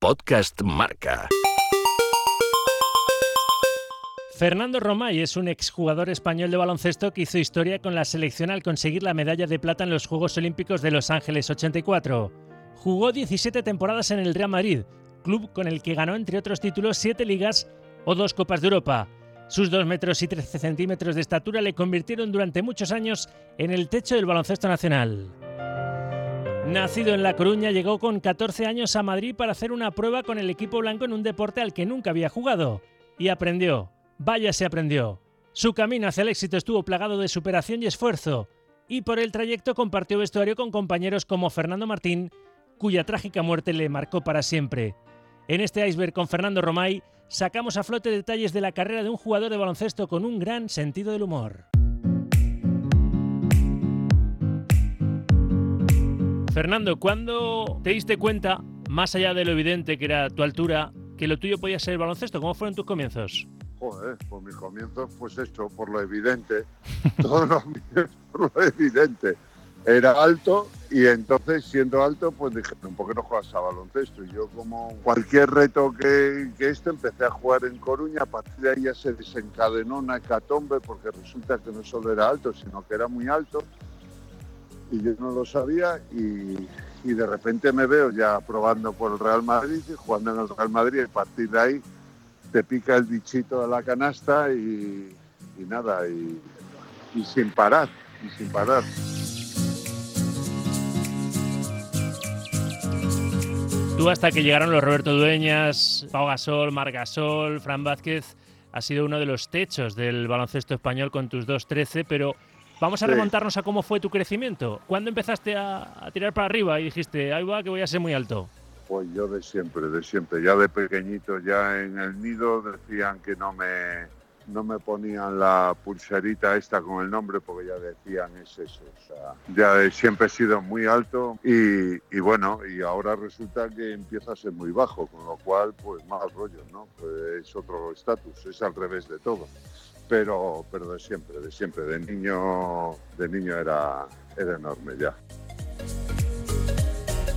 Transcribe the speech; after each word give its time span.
Podcast 0.00 0.62
Marca. 0.62 1.28
Fernando 4.38 4.80
Romay 4.80 5.20
es 5.20 5.36
un 5.36 5.46
exjugador 5.46 6.08
español 6.08 6.50
de 6.50 6.56
baloncesto 6.56 7.10
que 7.12 7.20
hizo 7.20 7.36
historia 7.36 7.80
con 7.80 7.94
la 7.94 8.06
selección 8.06 8.50
al 8.50 8.62
conseguir 8.62 9.02
la 9.02 9.12
medalla 9.12 9.46
de 9.46 9.58
plata 9.58 9.84
en 9.84 9.90
los 9.90 10.06
Juegos 10.06 10.38
Olímpicos 10.38 10.80
de 10.80 10.90
Los 10.90 11.10
Ángeles 11.10 11.50
84. 11.50 12.32
Jugó 12.76 13.12
17 13.12 13.62
temporadas 13.62 14.10
en 14.10 14.20
el 14.20 14.34
Real 14.34 14.48
Madrid, 14.48 14.84
club 15.22 15.52
con 15.52 15.68
el 15.68 15.82
que 15.82 15.94
ganó, 15.94 16.16
entre 16.16 16.38
otros 16.38 16.60
títulos, 16.60 16.96
7 16.96 17.26
ligas 17.26 17.68
o 18.06 18.14
dos 18.14 18.32
Copas 18.32 18.62
de 18.62 18.68
Europa. 18.68 19.06
Sus 19.48 19.70
2 19.70 19.84
metros 19.84 20.22
y 20.22 20.28
13 20.28 20.58
centímetros 20.58 21.14
de 21.14 21.20
estatura 21.20 21.60
le 21.60 21.74
convirtieron 21.74 22.32
durante 22.32 22.62
muchos 22.62 22.90
años 22.90 23.28
en 23.58 23.70
el 23.70 23.90
techo 23.90 24.14
del 24.14 24.24
baloncesto 24.24 24.66
nacional. 24.66 25.30
Nacido 26.70 27.14
en 27.14 27.24
La 27.24 27.34
Coruña, 27.34 27.72
llegó 27.72 27.98
con 27.98 28.20
14 28.20 28.64
años 28.64 28.94
a 28.94 29.02
Madrid 29.02 29.34
para 29.34 29.50
hacer 29.50 29.72
una 29.72 29.90
prueba 29.90 30.22
con 30.22 30.38
el 30.38 30.48
equipo 30.48 30.78
blanco 30.78 31.04
en 31.04 31.12
un 31.12 31.24
deporte 31.24 31.60
al 31.60 31.74
que 31.74 31.84
nunca 31.84 32.10
había 32.10 32.28
jugado. 32.28 32.80
Y 33.18 33.26
aprendió. 33.26 33.90
Vaya 34.18 34.52
se 34.52 34.64
aprendió. 34.64 35.20
Su 35.52 35.74
camino 35.74 36.06
hacia 36.06 36.22
el 36.22 36.28
éxito 36.28 36.56
estuvo 36.56 36.84
plagado 36.84 37.18
de 37.18 37.26
superación 37.26 37.82
y 37.82 37.86
esfuerzo. 37.86 38.48
Y 38.86 39.02
por 39.02 39.18
el 39.18 39.32
trayecto 39.32 39.74
compartió 39.74 40.18
vestuario 40.18 40.54
con 40.54 40.70
compañeros 40.70 41.26
como 41.26 41.50
Fernando 41.50 41.88
Martín, 41.88 42.30
cuya 42.78 43.02
trágica 43.02 43.42
muerte 43.42 43.72
le 43.72 43.88
marcó 43.88 44.20
para 44.20 44.42
siempre. 44.42 44.94
En 45.48 45.60
este 45.60 45.86
iceberg 45.88 46.12
con 46.12 46.28
Fernando 46.28 46.62
Romay 46.62 47.02
sacamos 47.26 47.78
a 47.78 47.82
flote 47.82 48.10
detalles 48.10 48.52
de 48.52 48.60
la 48.60 48.70
carrera 48.70 49.02
de 49.02 49.10
un 49.10 49.16
jugador 49.16 49.50
de 49.50 49.56
baloncesto 49.56 50.06
con 50.06 50.24
un 50.24 50.38
gran 50.38 50.68
sentido 50.68 51.10
del 51.10 51.22
humor. 51.22 51.64
Fernando, 56.52 56.98
¿cuándo 56.98 57.80
te 57.84 57.90
diste 57.90 58.16
cuenta, 58.16 58.60
más 58.88 59.14
allá 59.14 59.34
de 59.34 59.44
lo 59.44 59.52
evidente 59.52 59.96
que 59.96 60.04
era 60.04 60.28
tu 60.30 60.42
altura, 60.42 60.92
que 61.16 61.28
lo 61.28 61.38
tuyo 61.38 61.58
podía 61.58 61.78
ser 61.78 61.92
el 61.92 61.98
baloncesto? 61.98 62.40
¿Cómo 62.40 62.54
fueron 62.54 62.74
tus 62.74 62.84
comienzos? 62.84 63.46
Joder, 63.78 64.18
por 64.28 64.42
mis 64.42 64.56
comienzos, 64.56 65.10
pues 65.16 65.38
esto, 65.38 65.68
por 65.68 65.88
lo 65.88 66.00
evidente. 66.00 66.64
Todos 67.22 67.48
los 67.48 67.66
míos, 67.66 68.10
por 68.32 68.52
lo 68.52 68.62
evidente. 68.62 69.36
Era 69.86 70.10
alto 70.10 70.68
y 70.90 71.06
entonces, 71.06 71.64
siendo 71.64 72.02
alto, 72.02 72.32
pues 72.32 72.52
dije, 72.52 72.74
¿por 72.96 73.06
qué 73.06 73.14
no 73.14 73.22
juegas 73.22 73.54
a 73.54 73.60
baloncesto? 73.60 74.24
Y 74.24 74.32
yo, 74.32 74.48
como 74.48 74.98
cualquier 75.04 75.48
reto 75.50 75.92
que, 75.92 76.50
que 76.58 76.68
esto, 76.68 76.90
empecé 76.90 77.26
a 77.26 77.30
jugar 77.30 77.64
en 77.64 77.78
Coruña. 77.78 78.22
A 78.22 78.26
partir 78.26 78.56
de 78.56 78.70
ahí 78.70 78.82
ya 78.82 78.94
se 78.94 79.12
desencadenó 79.12 79.98
una 79.98 80.16
hecatombe 80.16 80.80
porque 80.80 81.12
resulta 81.12 81.58
que 81.58 81.70
no 81.70 81.84
solo 81.84 82.12
era 82.12 82.28
alto, 82.28 82.52
sino 82.52 82.84
que 82.86 82.94
era 82.96 83.06
muy 83.06 83.28
alto 83.28 83.62
y 84.90 85.02
yo 85.02 85.12
no 85.18 85.30
lo 85.30 85.44
sabía 85.44 86.00
y, 86.12 86.56
y, 87.04 87.14
de 87.14 87.26
repente 87.26 87.72
me 87.72 87.86
veo 87.86 88.10
ya 88.10 88.40
probando 88.40 88.92
por 88.92 89.12
el 89.12 89.18
Real 89.18 89.42
Madrid 89.42 89.80
y 89.88 89.94
jugando 89.94 90.34
en 90.34 90.40
el 90.40 90.48
Real 90.48 90.68
Madrid 90.68 91.00
y 91.00 91.04
a 91.04 91.08
partir 91.08 91.50
de 91.50 91.60
ahí 91.60 91.82
te 92.52 92.64
pica 92.64 92.96
el 92.96 93.04
bichito 93.04 93.60
de 93.62 93.68
la 93.68 93.82
canasta 93.82 94.52
y, 94.52 95.14
y 95.58 95.62
nada, 95.64 96.08
y, 96.08 96.40
y, 97.14 97.24
sin 97.24 97.50
parar, 97.50 97.88
y 98.24 98.28
sin 98.36 98.50
parar. 98.50 98.82
Tú 103.96 104.08
hasta 104.08 104.32
que 104.32 104.42
llegaron 104.42 104.70
los 104.72 104.82
Roberto 104.82 105.14
Dueñas, 105.14 106.06
Pau 106.10 106.26
Gasol, 106.26 106.72
Mar 106.72 106.90
Gasol, 106.90 107.60
Fran 107.60 107.84
Vázquez, 107.84 108.34
has 108.72 108.84
sido 108.84 109.04
uno 109.04 109.18
de 109.18 109.26
los 109.26 109.50
techos 109.50 109.94
del 109.94 110.26
baloncesto 110.26 110.74
español 110.74 111.10
con 111.10 111.28
tus 111.28 111.46
2-13, 111.46 112.06
pero 112.08 112.34
Vamos 112.80 113.02
a 113.02 113.06
sí. 113.06 113.12
remontarnos 113.12 113.56
a 113.58 113.62
cómo 113.62 113.82
fue 113.82 114.00
tu 114.00 114.08
crecimiento. 114.08 114.80
¿Cuándo 114.86 115.10
empezaste 115.10 115.54
a, 115.54 116.06
a, 116.06 116.10
tirar 116.10 116.32
para 116.32 116.46
arriba 116.46 116.80
y 116.80 116.84
dijiste, 116.84 117.32
ahí 117.32 117.44
va, 117.44 117.62
que 117.62 117.68
voy 117.68 117.82
a 117.82 117.86
ser 117.86 118.00
muy 118.00 118.14
alto? 118.14 118.48
Pues 118.88 119.06
yo 119.14 119.28
de 119.28 119.42
siempre, 119.42 119.88
de 119.88 120.02
siempre. 120.02 120.42
Ya 120.42 120.56
de 120.56 120.68
pequeñito, 120.68 121.38
ya 121.40 121.78
en 121.80 121.98
el 121.98 122.20
nido 122.20 122.62
decían 122.62 123.20
que 123.20 123.36
no 123.36 123.52
me, 123.52 124.06
no 124.48 124.64
me 124.64 124.78
ponían 124.78 125.38
la 125.38 125.76
pulserita 125.84 126.56
esta 126.56 126.80
con 126.80 127.04
el 127.04 127.10
nombre 127.10 127.40
porque 127.40 127.66
ya 127.66 127.74
decían 127.74 128.30
es 128.38 128.58
eso. 128.58 128.82
O 128.82 129.06
sea, 129.06 129.34
ya 129.54 129.90
siempre 129.90 130.26
he 130.26 130.30
sido 130.30 130.62
muy 130.62 130.86
alto 130.86 131.38
y, 131.44 131.96
y, 132.10 132.20
bueno, 132.20 132.60
y 132.66 132.80
ahora 132.80 133.14
resulta 133.14 133.68
que 133.68 133.92
empieza 133.92 134.32
a 134.32 134.36
ser 134.36 134.52
muy 134.52 134.72
bajo, 134.72 135.06
con 135.06 135.24
lo 135.26 135.36
cual 135.36 135.74
pues 135.84 136.04
más 136.06 136.32
rollo, 136.32 136.64
¿no? 136.72 136.88
Pues 136.98 137.12
es 137.42 137.54
otro 137.54 137.92
estatus, 137.92 138.46
es 138.46 138.62
al 138.62 138.74
revés 138.74 139.06
de 139.06 139.18
todo 139.18 139.46
pero, 140.10 140.66
pero 140.72 140.92
de 140.92 140.98
siempre, 140.98 141.38
de 141.38 141.52
siempre. 141.52 141.84
De 141.84 142.00
niño, 142.00 142.96
de 143.16 143.28
niño 143.28 143.56
era, 143.56 144.08
era 144.36 144.56
enorme 144.56 144.94
ya. 144.98 145.16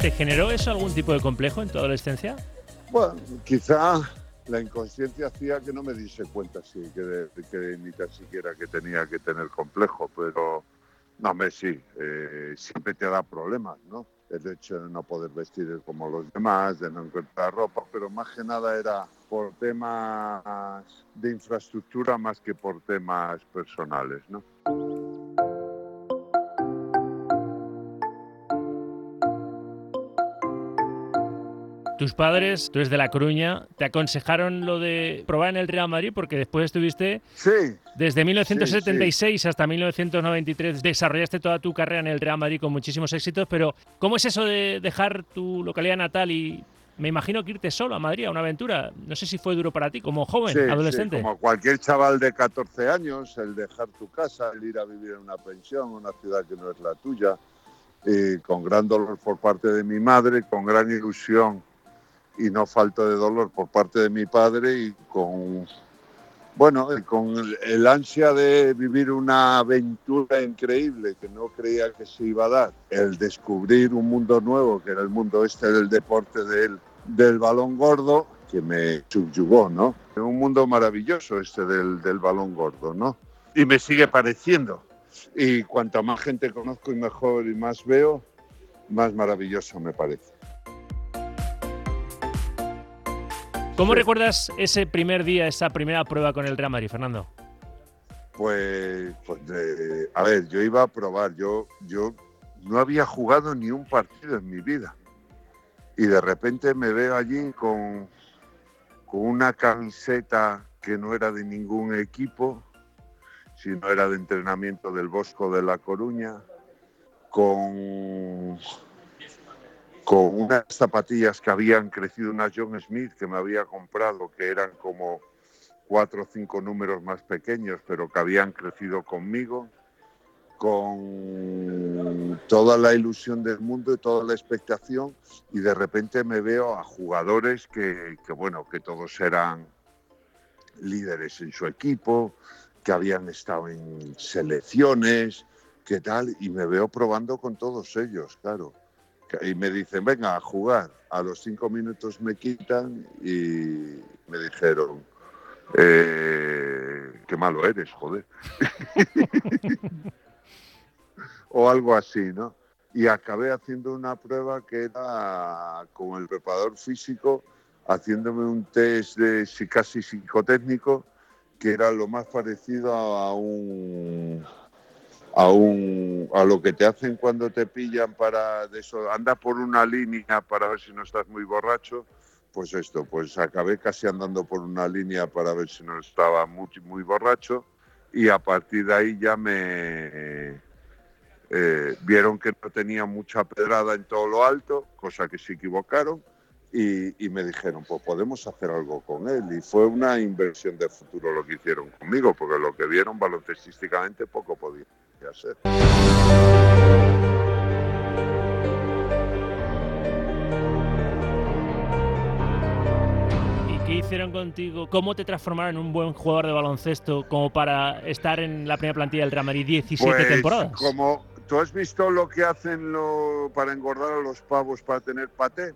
¿Te 0.01 0.09
generó 0.09 0.49
eso 0.49 0.71
algún 0.71 0.93
tipo 0.93 1.13
de 1.13 1.21
complejo 1.21 1.61
en 1.61 1.69
tu 1.69 1.77
adolescencia? 1.77 2.35
Bueno, 2.91 3.15
quizá 3.45 4.01
la 4.47 4.59
inconsciencia 4.59 5.27
hacía 5.27 5.61
que 5.61 5.71
no 5.71 5.83
me 5.83 5.93
diese 5.93 6.23
cuenta 6.25 6.61
sí, 6.63 6.91
que, 6.93 7.01
de, 7.01 7.29
que 7.49 7.77
ni 7.77 7.91
tan 7.91 8.11
siquiera 8.11 8.55
que 8.55 8.65
tenía 8.65 9.05
que 9.05 9.19
tener 9.19 9.49
complejo, 9.49 10.09
pero 10.15 10.63
no, 11.19 11.33
me 11.35 11.51
sí, 11.51 11.79
eh, 11.99 12.55
siempre 12.57 12.95
te 12.95 13.05
da 13.05 13.21
problemas, 13.21 13.77
¿no? 13.87 14.07
El 14.33 14.47
hecho 14.47 14.79
de 14.79 14.89
no 14.89 15.03
poder 15.03 15.29
vestir 15.29 15.79
como 15.85 16.09
los 16.09 16.33
demás, 16.33 16.79
de 16.79 16.89
no 16.89 17.03
encontrar 17.03 17.53
ropa, 17.53 17.83
pero 17.91 18.09
más 18.09 18.29
que 18.31 18.43
nada 18.43 18.75
era 18.75 19.05
por 19.29 19.53
temas 19.59 20.83
de 21.13 21.31
infraestructura 21.31 22.17
más 22.17 22.39
que 22.39 22.55
por 22.55 22.81
temas 22.81 23.43
personales, 23.53 24.23
¿no? 24.29 24.43
Tus 32.03 32.13
padres, 32.13 32.69
tú 32.69 32.79
eres 32.79 32.89
de 32.89 32.97
La 32.97 33.07
Coruña, 33.07 33.65
te 33.77 33.85
aconsejaron 33.85 34.65
lo 34.65 34.77
de 34.77 35.23
probar 35.25 35.51
en 35.51 35.55
el 35.55 35.69
Real 35.69 35.87
Madrid 35.87 36.11
porque 36.13 36.35
después 36.35 36.65
estuviste 36.65 37.21
sí, 37.33 37.77
desde 37.95 38.25
1976 38.25 39.31
sí, 39.31 39.41
sí. 39.41 39.47
hasta 39.47 39.65
1993 39.65 40.83
desarrollaste 40.83 41.39
toda 41.39 41.59
tu 41.59 41.73
carrera 41.73 42.01
en 42.01 42.07
el 42.07 42.19
Real 42.19 42.37
Madrid 42.37 42.59
con 42.59 42.73
muchísimos 42.73 43.13
éxitos, 43.13 43.47
pero 43.49 43.73
¿cómo 43.99 44.17
es 44.17 44.25
eso 44.25 44.43
de 44.43 44.81
dejar 44.81 45.23
tu 45.23 45.63
localidad 45.63 45.95
natal 45.95 46.29
y 46.29 46.61
me 46.97 47.07
imagino 47.07 47.41
que 47.41 47.51
irte 47.51 47.71
solo 47.71 47.95
a 47.95 47.99
Madrid 47.99 48.25
a 48.25 48.31
una 48.31 48.41
aventura? 48.41 48.91
No 49.07 49.15
sé 49.15 49.25
si 49.25 49.37
fue 49.37 49.55
duro 49.55 49.71
para 49.71 49.89
ti 49.89 50.01
como 50.01 50.25
joven, 50.25 50.69
adolescente. 50.69 51.21
como 51.21 51.37
cualquier 51.37 51.79
chaval 51.79 52.19
de 52.19 52.33
14 52.33 52.89
años, 52.89 53.37
el 53.37 53.55
dejar 53.55 53.87
tu 53.97 54.11
casa, 54.11 54.51
el 54.53 54.61
ir 54.61 54.77
a 54.77 54.83
vivir 54.83 55.11
en 55.11 55.19
una 55.19 55.37
pensión, 55.37 55.91
una 55.91 56.11
ciudad 56.19 56.43
que 56.43 56.57
no 56.57 56.69
es 56.69 56.81
la 56.81 56.95
tuya, 56.95 57.37
y 58.05 58.39
con 58.39 58.61
gran 58.61 58.89
dolor 58.89 59.17
por 59.19 59.37
parte 59.37 59.69
de 59.69 59.85
mi 59.85 60.01
madre, 60.01 60.43
con 60.43 60.65
gran 60.65 60.91
ilusión 60.91 61.63
y 62.37 62.49
no 62.49 62.65
falta 62.65 63.03
de 63.05 63.15
dolor 63.15 63.51
por 63.51 63.67
parte 63.67 63.99
de 63.99 64.09
mi 64.09 64.25
padre 64.25 64.73
y 64.73 64.91
con 65.09 65.67
bueno 66.55 66.87
con 67.05 67.35
el, 67.63 67.87
ansia 67.87 68.33
de 68.33 68.73
vivir 68.73 69.11
una 69.11 69.59
aventura 69.59 70.41
increíble 70.41 71.15
que 71.19 71.27
no 71.29 71.47
creía 71.47 71.91
que 71.93 72.05
se 72.05 72.25
iba 72.25 72.45
a 72.45 72.49
dar. 72.49 72.73
El 72.89 73.17
descubrir 73.17 73.93
un 73.93 74.07
mundo 74.07 74.39
nuevo 74.41 74.81
que 74.83 74.91
era 74.91 75.01
el 75.01 75.09
mundo 75.09 75.45
este 75.45 75.71
del 75.71 75.89
deporte 75.89 76.43
del, 76.43 76.79
del 77.05 77.39
balón 77.39 77.77
gordo 77.77 78.27
que 78.51 78.61
me 78.61 79.03
subyugó 79.07 79.69
no 79.69 79.95
un 80.15 80.37
mundo 80.37 80.67
maravilloso 80.67 81.39
este 81.39 81.65
del, 81.65 82.01
del 82.01 82.19
balón 82.19 82.53
gordo 82.53 82.93
no 82.93 83.17
y 83.55 83.65
me 83.65 83.79
sigue 83.79 84.07
pareciendo. 84.07 84.83
Y 85.35 85.63
cuanta 85.63 86.01
más 86.01 86.21
gente 86.21 86.51
conozco 86.51 86.91
y 86.91 86.95
mejor 86.95 87.45
y 87.45 87.53
más 87.53 87.85
veo 87.85 88.23
más 88.89 89.13
maravilloso 89.13 89.79
me 89.79 89.93
parece 89.93 90.32
¿Cómo 93.75 93.93
sí. 93.93 93.99
recuerdas 93.99 94.51
ese 94.57 94.85
primer 94.85 95.23
día, 95.23 95.47
esa 95.47 95.69
primera 95.69 96.03
prueba 96.03 96.31
con 96.31 96.45
el 96.45 96.55
Real 96.55 96.69
Madrid, 96.69 96.89
Fernando? 96.89 97.27
Pues, 98.33 99.15
pues 99.25 99.41
a 100.13 100.23
ver, 100.23 100.47
yo 100.47 100.61
iba 100.61 100.83
a 100.83 100.87
probar, 100.87 101.35
yo, 101.35 101.67
yo 101.81 102.13
no 102.63 102.79
había 102.79 103.05
jugado 103.05 103.55
ni 103.55 103.71
un 103.71 103.85
partido 103.85 104.37
en 104.37 104.49
mi 104.49 104.61
vida. 104.61 104.95
Y 105.97 106.05
de 106.05 106.21
repente 106.21 106.73
me 106.73 106.93
veo 106.93 107.15
allí 107.15 107.51
con, 107.53 108.07
con 109.05 109.21
una 109.21 109.53
camiseta 109.53 110.65
que 110.81 110.97
no 110.97 111.15
era 111.15 111.31
de 111.31 111.43
ningún 111.43 111.95
equipo, 111.95 112.63
sino 113.55 113.89
era 113.89 114.07
de 114.07 114.17
entrenamiento 114.17 114.91
del 114.91 115.07
Bosco 115.07 115.51
de 115.51 115.63
La 115.63 115.77
Coruña, 115.77 116.41
con 117.29 118.59
con 120.03 120.41
unas 120.41 120.65
zapatillas 120.69 121.39
que 121.39 121.49
habían 121.49 121.89
crecido, 121.89 122.31
unas 122.31 122.51
John 122.55 122.79
Smith 122.79 123.13
que 123.13 123.27
me 123.27 123.37
había 123.37 123.65
comprado, 123.65 124.29
que 124.29 124.47
eran 124.47 124.71
como 124.71 125.21
cuatro 125.87 126.23
o 126.23 126.27
cinco 126.31 126.61
números 126.61 127.01
más 127.01 127.21
pequeños, 127.21 127.81
pero 127.87 128.09
que 128.09 128.19
habían 128.19 128.51
crecido 128.51 129.03
conmigo, 129.03 129.69
con 130.57 132.39
toda 132.47 132.77
la 132.77 132.93
ilusión 132.93 133.43
del 133.43 133.59
mundo 133.59 133.93
y 133.93 133.97
toda 133.97 134.23
la 134.23 134.33
expectación, 134.33 135.15
y 135.51 135.59
de 135.59 135.73
repente 135.73 136.23
me 136.23 136.41
veo 136.41 136.75
a 136.75 136.83
jugadores 136.83 137.67
que, 137.67 138.17
que 138.25 138.33
bueno, 138.33 138.67
que 138.69 138.79
todos 138.79 139.19
eran 139.19 139.65
líderes 140.81 141.41
en 141.41 141.51
su 141.51 141.65
equipo, 141.65 142.33
que 142.83 142.91
habían 142.91 143.29
estado 143.29 143.69
en 143.69 144.15
selecciones, 144.17 145.45
que 145.85 146.01
tal, 146.01 146.35
y 146.39 146.49
me 146.49 146.65
veo 146.65 146.87
probando 146.87 147.37
con 147.37 147.55
todos 147.55 147.95
ellos, 147.95 148.37
claro 148.41 148.73
y 149.41 149.55
me 149.55 149.69
dicen, 149.69 150.05
venga 150.05 150.35
a 150.35 150.39
jugar. 150.39 150.91
A 151.09 151.21
los 151.21 151.41
cinco 151.41 151.69
minutos 151.69 152.19
me 152.21 152.35
quitan 152.35 153.07
y 153.21 153.99
me 154.27 154.37
dijeron, 154.39 155.03
eh, 155.77 157.21
qué 157.27 157.37
malo 157.37 157.65
eres, 157.65 157.91
joder. 157.91 158.25
o 161.49 161.69
algo 161.69 161.95
así, 161.95 162.31
¿no? 162.33 162.55
Y 162.93 163.07
acabé 163.07 163.51
haciendo 163.51 163.93
una 163.93 164.15
prueba 164.15 164.65
que 164.65 164.83
era 164.83 165.85
con 165.93 166.21
el 166.21 166.27
preparador 166.27 166.77
físico, 166.77 167.43
haciéndome 167.87 168.45
un 168.45 168.63
test 168.65 169.17
de 169.17 169.47
casi 169.67 170.01
psicotécnico, 170.01 171.05
que 171.59 171.71
era 171.71 171.91
lo 171.91 172.07
más 172.07 172.25
parecido 172.25 172.93
a 172.93 173.33
un 173.33 174.45
a, 175.35 175.49
un, 175.49 176.29
a 176.33 176.43
lo 176.43 176.61
que 176.61 176.73
te 176.73 176.85
hacen 176.85 177.17
cuando 177.17 177.49
te 177.49 177.65
pillan 177.65 178.13
para 178.13 178.67
de 178.67 178.79
eso, 178.79 179.11
anda 179.11 179.35
por 179.35 179.57
una 179.57 179.85
línea 179.85 180.41
para 180.41 180.67
ver 180.67 180.79
si 180.79 180.93
no 180.93 181.03
estás 181.03 181.27
muy 181.27 181.43
borracho, 181.43 182.05
pues 182.51 182.73
esto, 182.73 183.03
pues 183.03 183.37
acabé 183.37 183.79
casi 183.79 184.05
andando 184.05 184.43
por 184.43 184.61
una 184.61 184.87
línea 184.87 185.25
para 185.25 185.53
ver 185.53 185.69
si 185.69 185.83
no 185.83 185.99
estaba 185.99 186.45
muy, 186.45 186.67
muy 186.83 187.01
borracho 187.01 187.65
y 188.11 188.29
a 188.29 188.37
partir 188.37 188.85
de 188.85 188.93
ahí 188.93 189.17
ya 189.19 189.35
me 189.35 190.61
eh, 191.49 191.95
vieron 192.01 192.37
que 192.37 192.53
no 192.63 192.69
tenía 192.69 193.05
mucha 193.05 193.43
pedrada 193.43 193.95
en 193.95 194.03
todo 194.03 194.27
lo 194.27 194.45
alto, 194.45 194.85
cosa 194.95 195.27
que 195.27 195.39
se 195.39 195.53
equivocaron 195.53 196.23
y, 196.71 197.25
y, 197.25 197.29
me 197.29 197.43
dijeron, 197.43 197.83
pues 197.87 198.01
podemos 198.03 198.47
hacer 198.47 198.71
algo 198.71 199.01
con 199.01 199.29
él. 199.29 199.43
Y 199.55 199.61
fue 199.61 199.85
una 199.85 200.19
inversión 200.19 200.75
de 200.77 200.89
futuro 200.89 201.31
lo 201.31 201.45
que 201.45 201.55
hicieron 201.55 201.91
conmigo, 201.91 202.33
porque 202.33 202.57
lo 202.57 202.75
que 202.75 202.87
vieron 202.87 203.19
baloncestísticamente 203.19 204.25
poco 204.25 204.55
podía 204.55 204.83
¿Y 205.33 205.37
qué 213.85 213.93
hicieron 213.95 214.31
contigo? 214.31 214.87
¿Cómo 214.89 215.15
te 215.15 215.25
transformaron 215.25 215.75
en 215.75 215.81
un 215.81 215.91
buen 215.91 216.13
jugador 216.13 216.45
de 216.45 216.51
baloncesto 216.51 217.27
como 217.27 217.51
para 217.51 218.07
estar 218.07 218.39
en 218.39 218.67
la 218.67 218.77
primera 218.77 218.93
plantilla 218.93 219.23
del 219.23 219.31
Real 219.31 219.45
Madrid 219.45 219.65
17 219.65 220.15
pues, 220.15 220.27
temporadas? 220.27 220.73
Como 220.73 221.25
tú 221.47 221.59
has 221.59 221.73
visto 221.73 222.11
lo 222.11 222.29
que 222.29 222.43
hacen 222.43 222.91
lo, 222.91 223.51
para 223.55 223.73
engordar 223.73 224.13
a 224.13 224.21
los 224.21 224.39
pavos 224.41 224.83
para 224.83 224.99
tener 224.99 225.29
paté, 225.29 225.73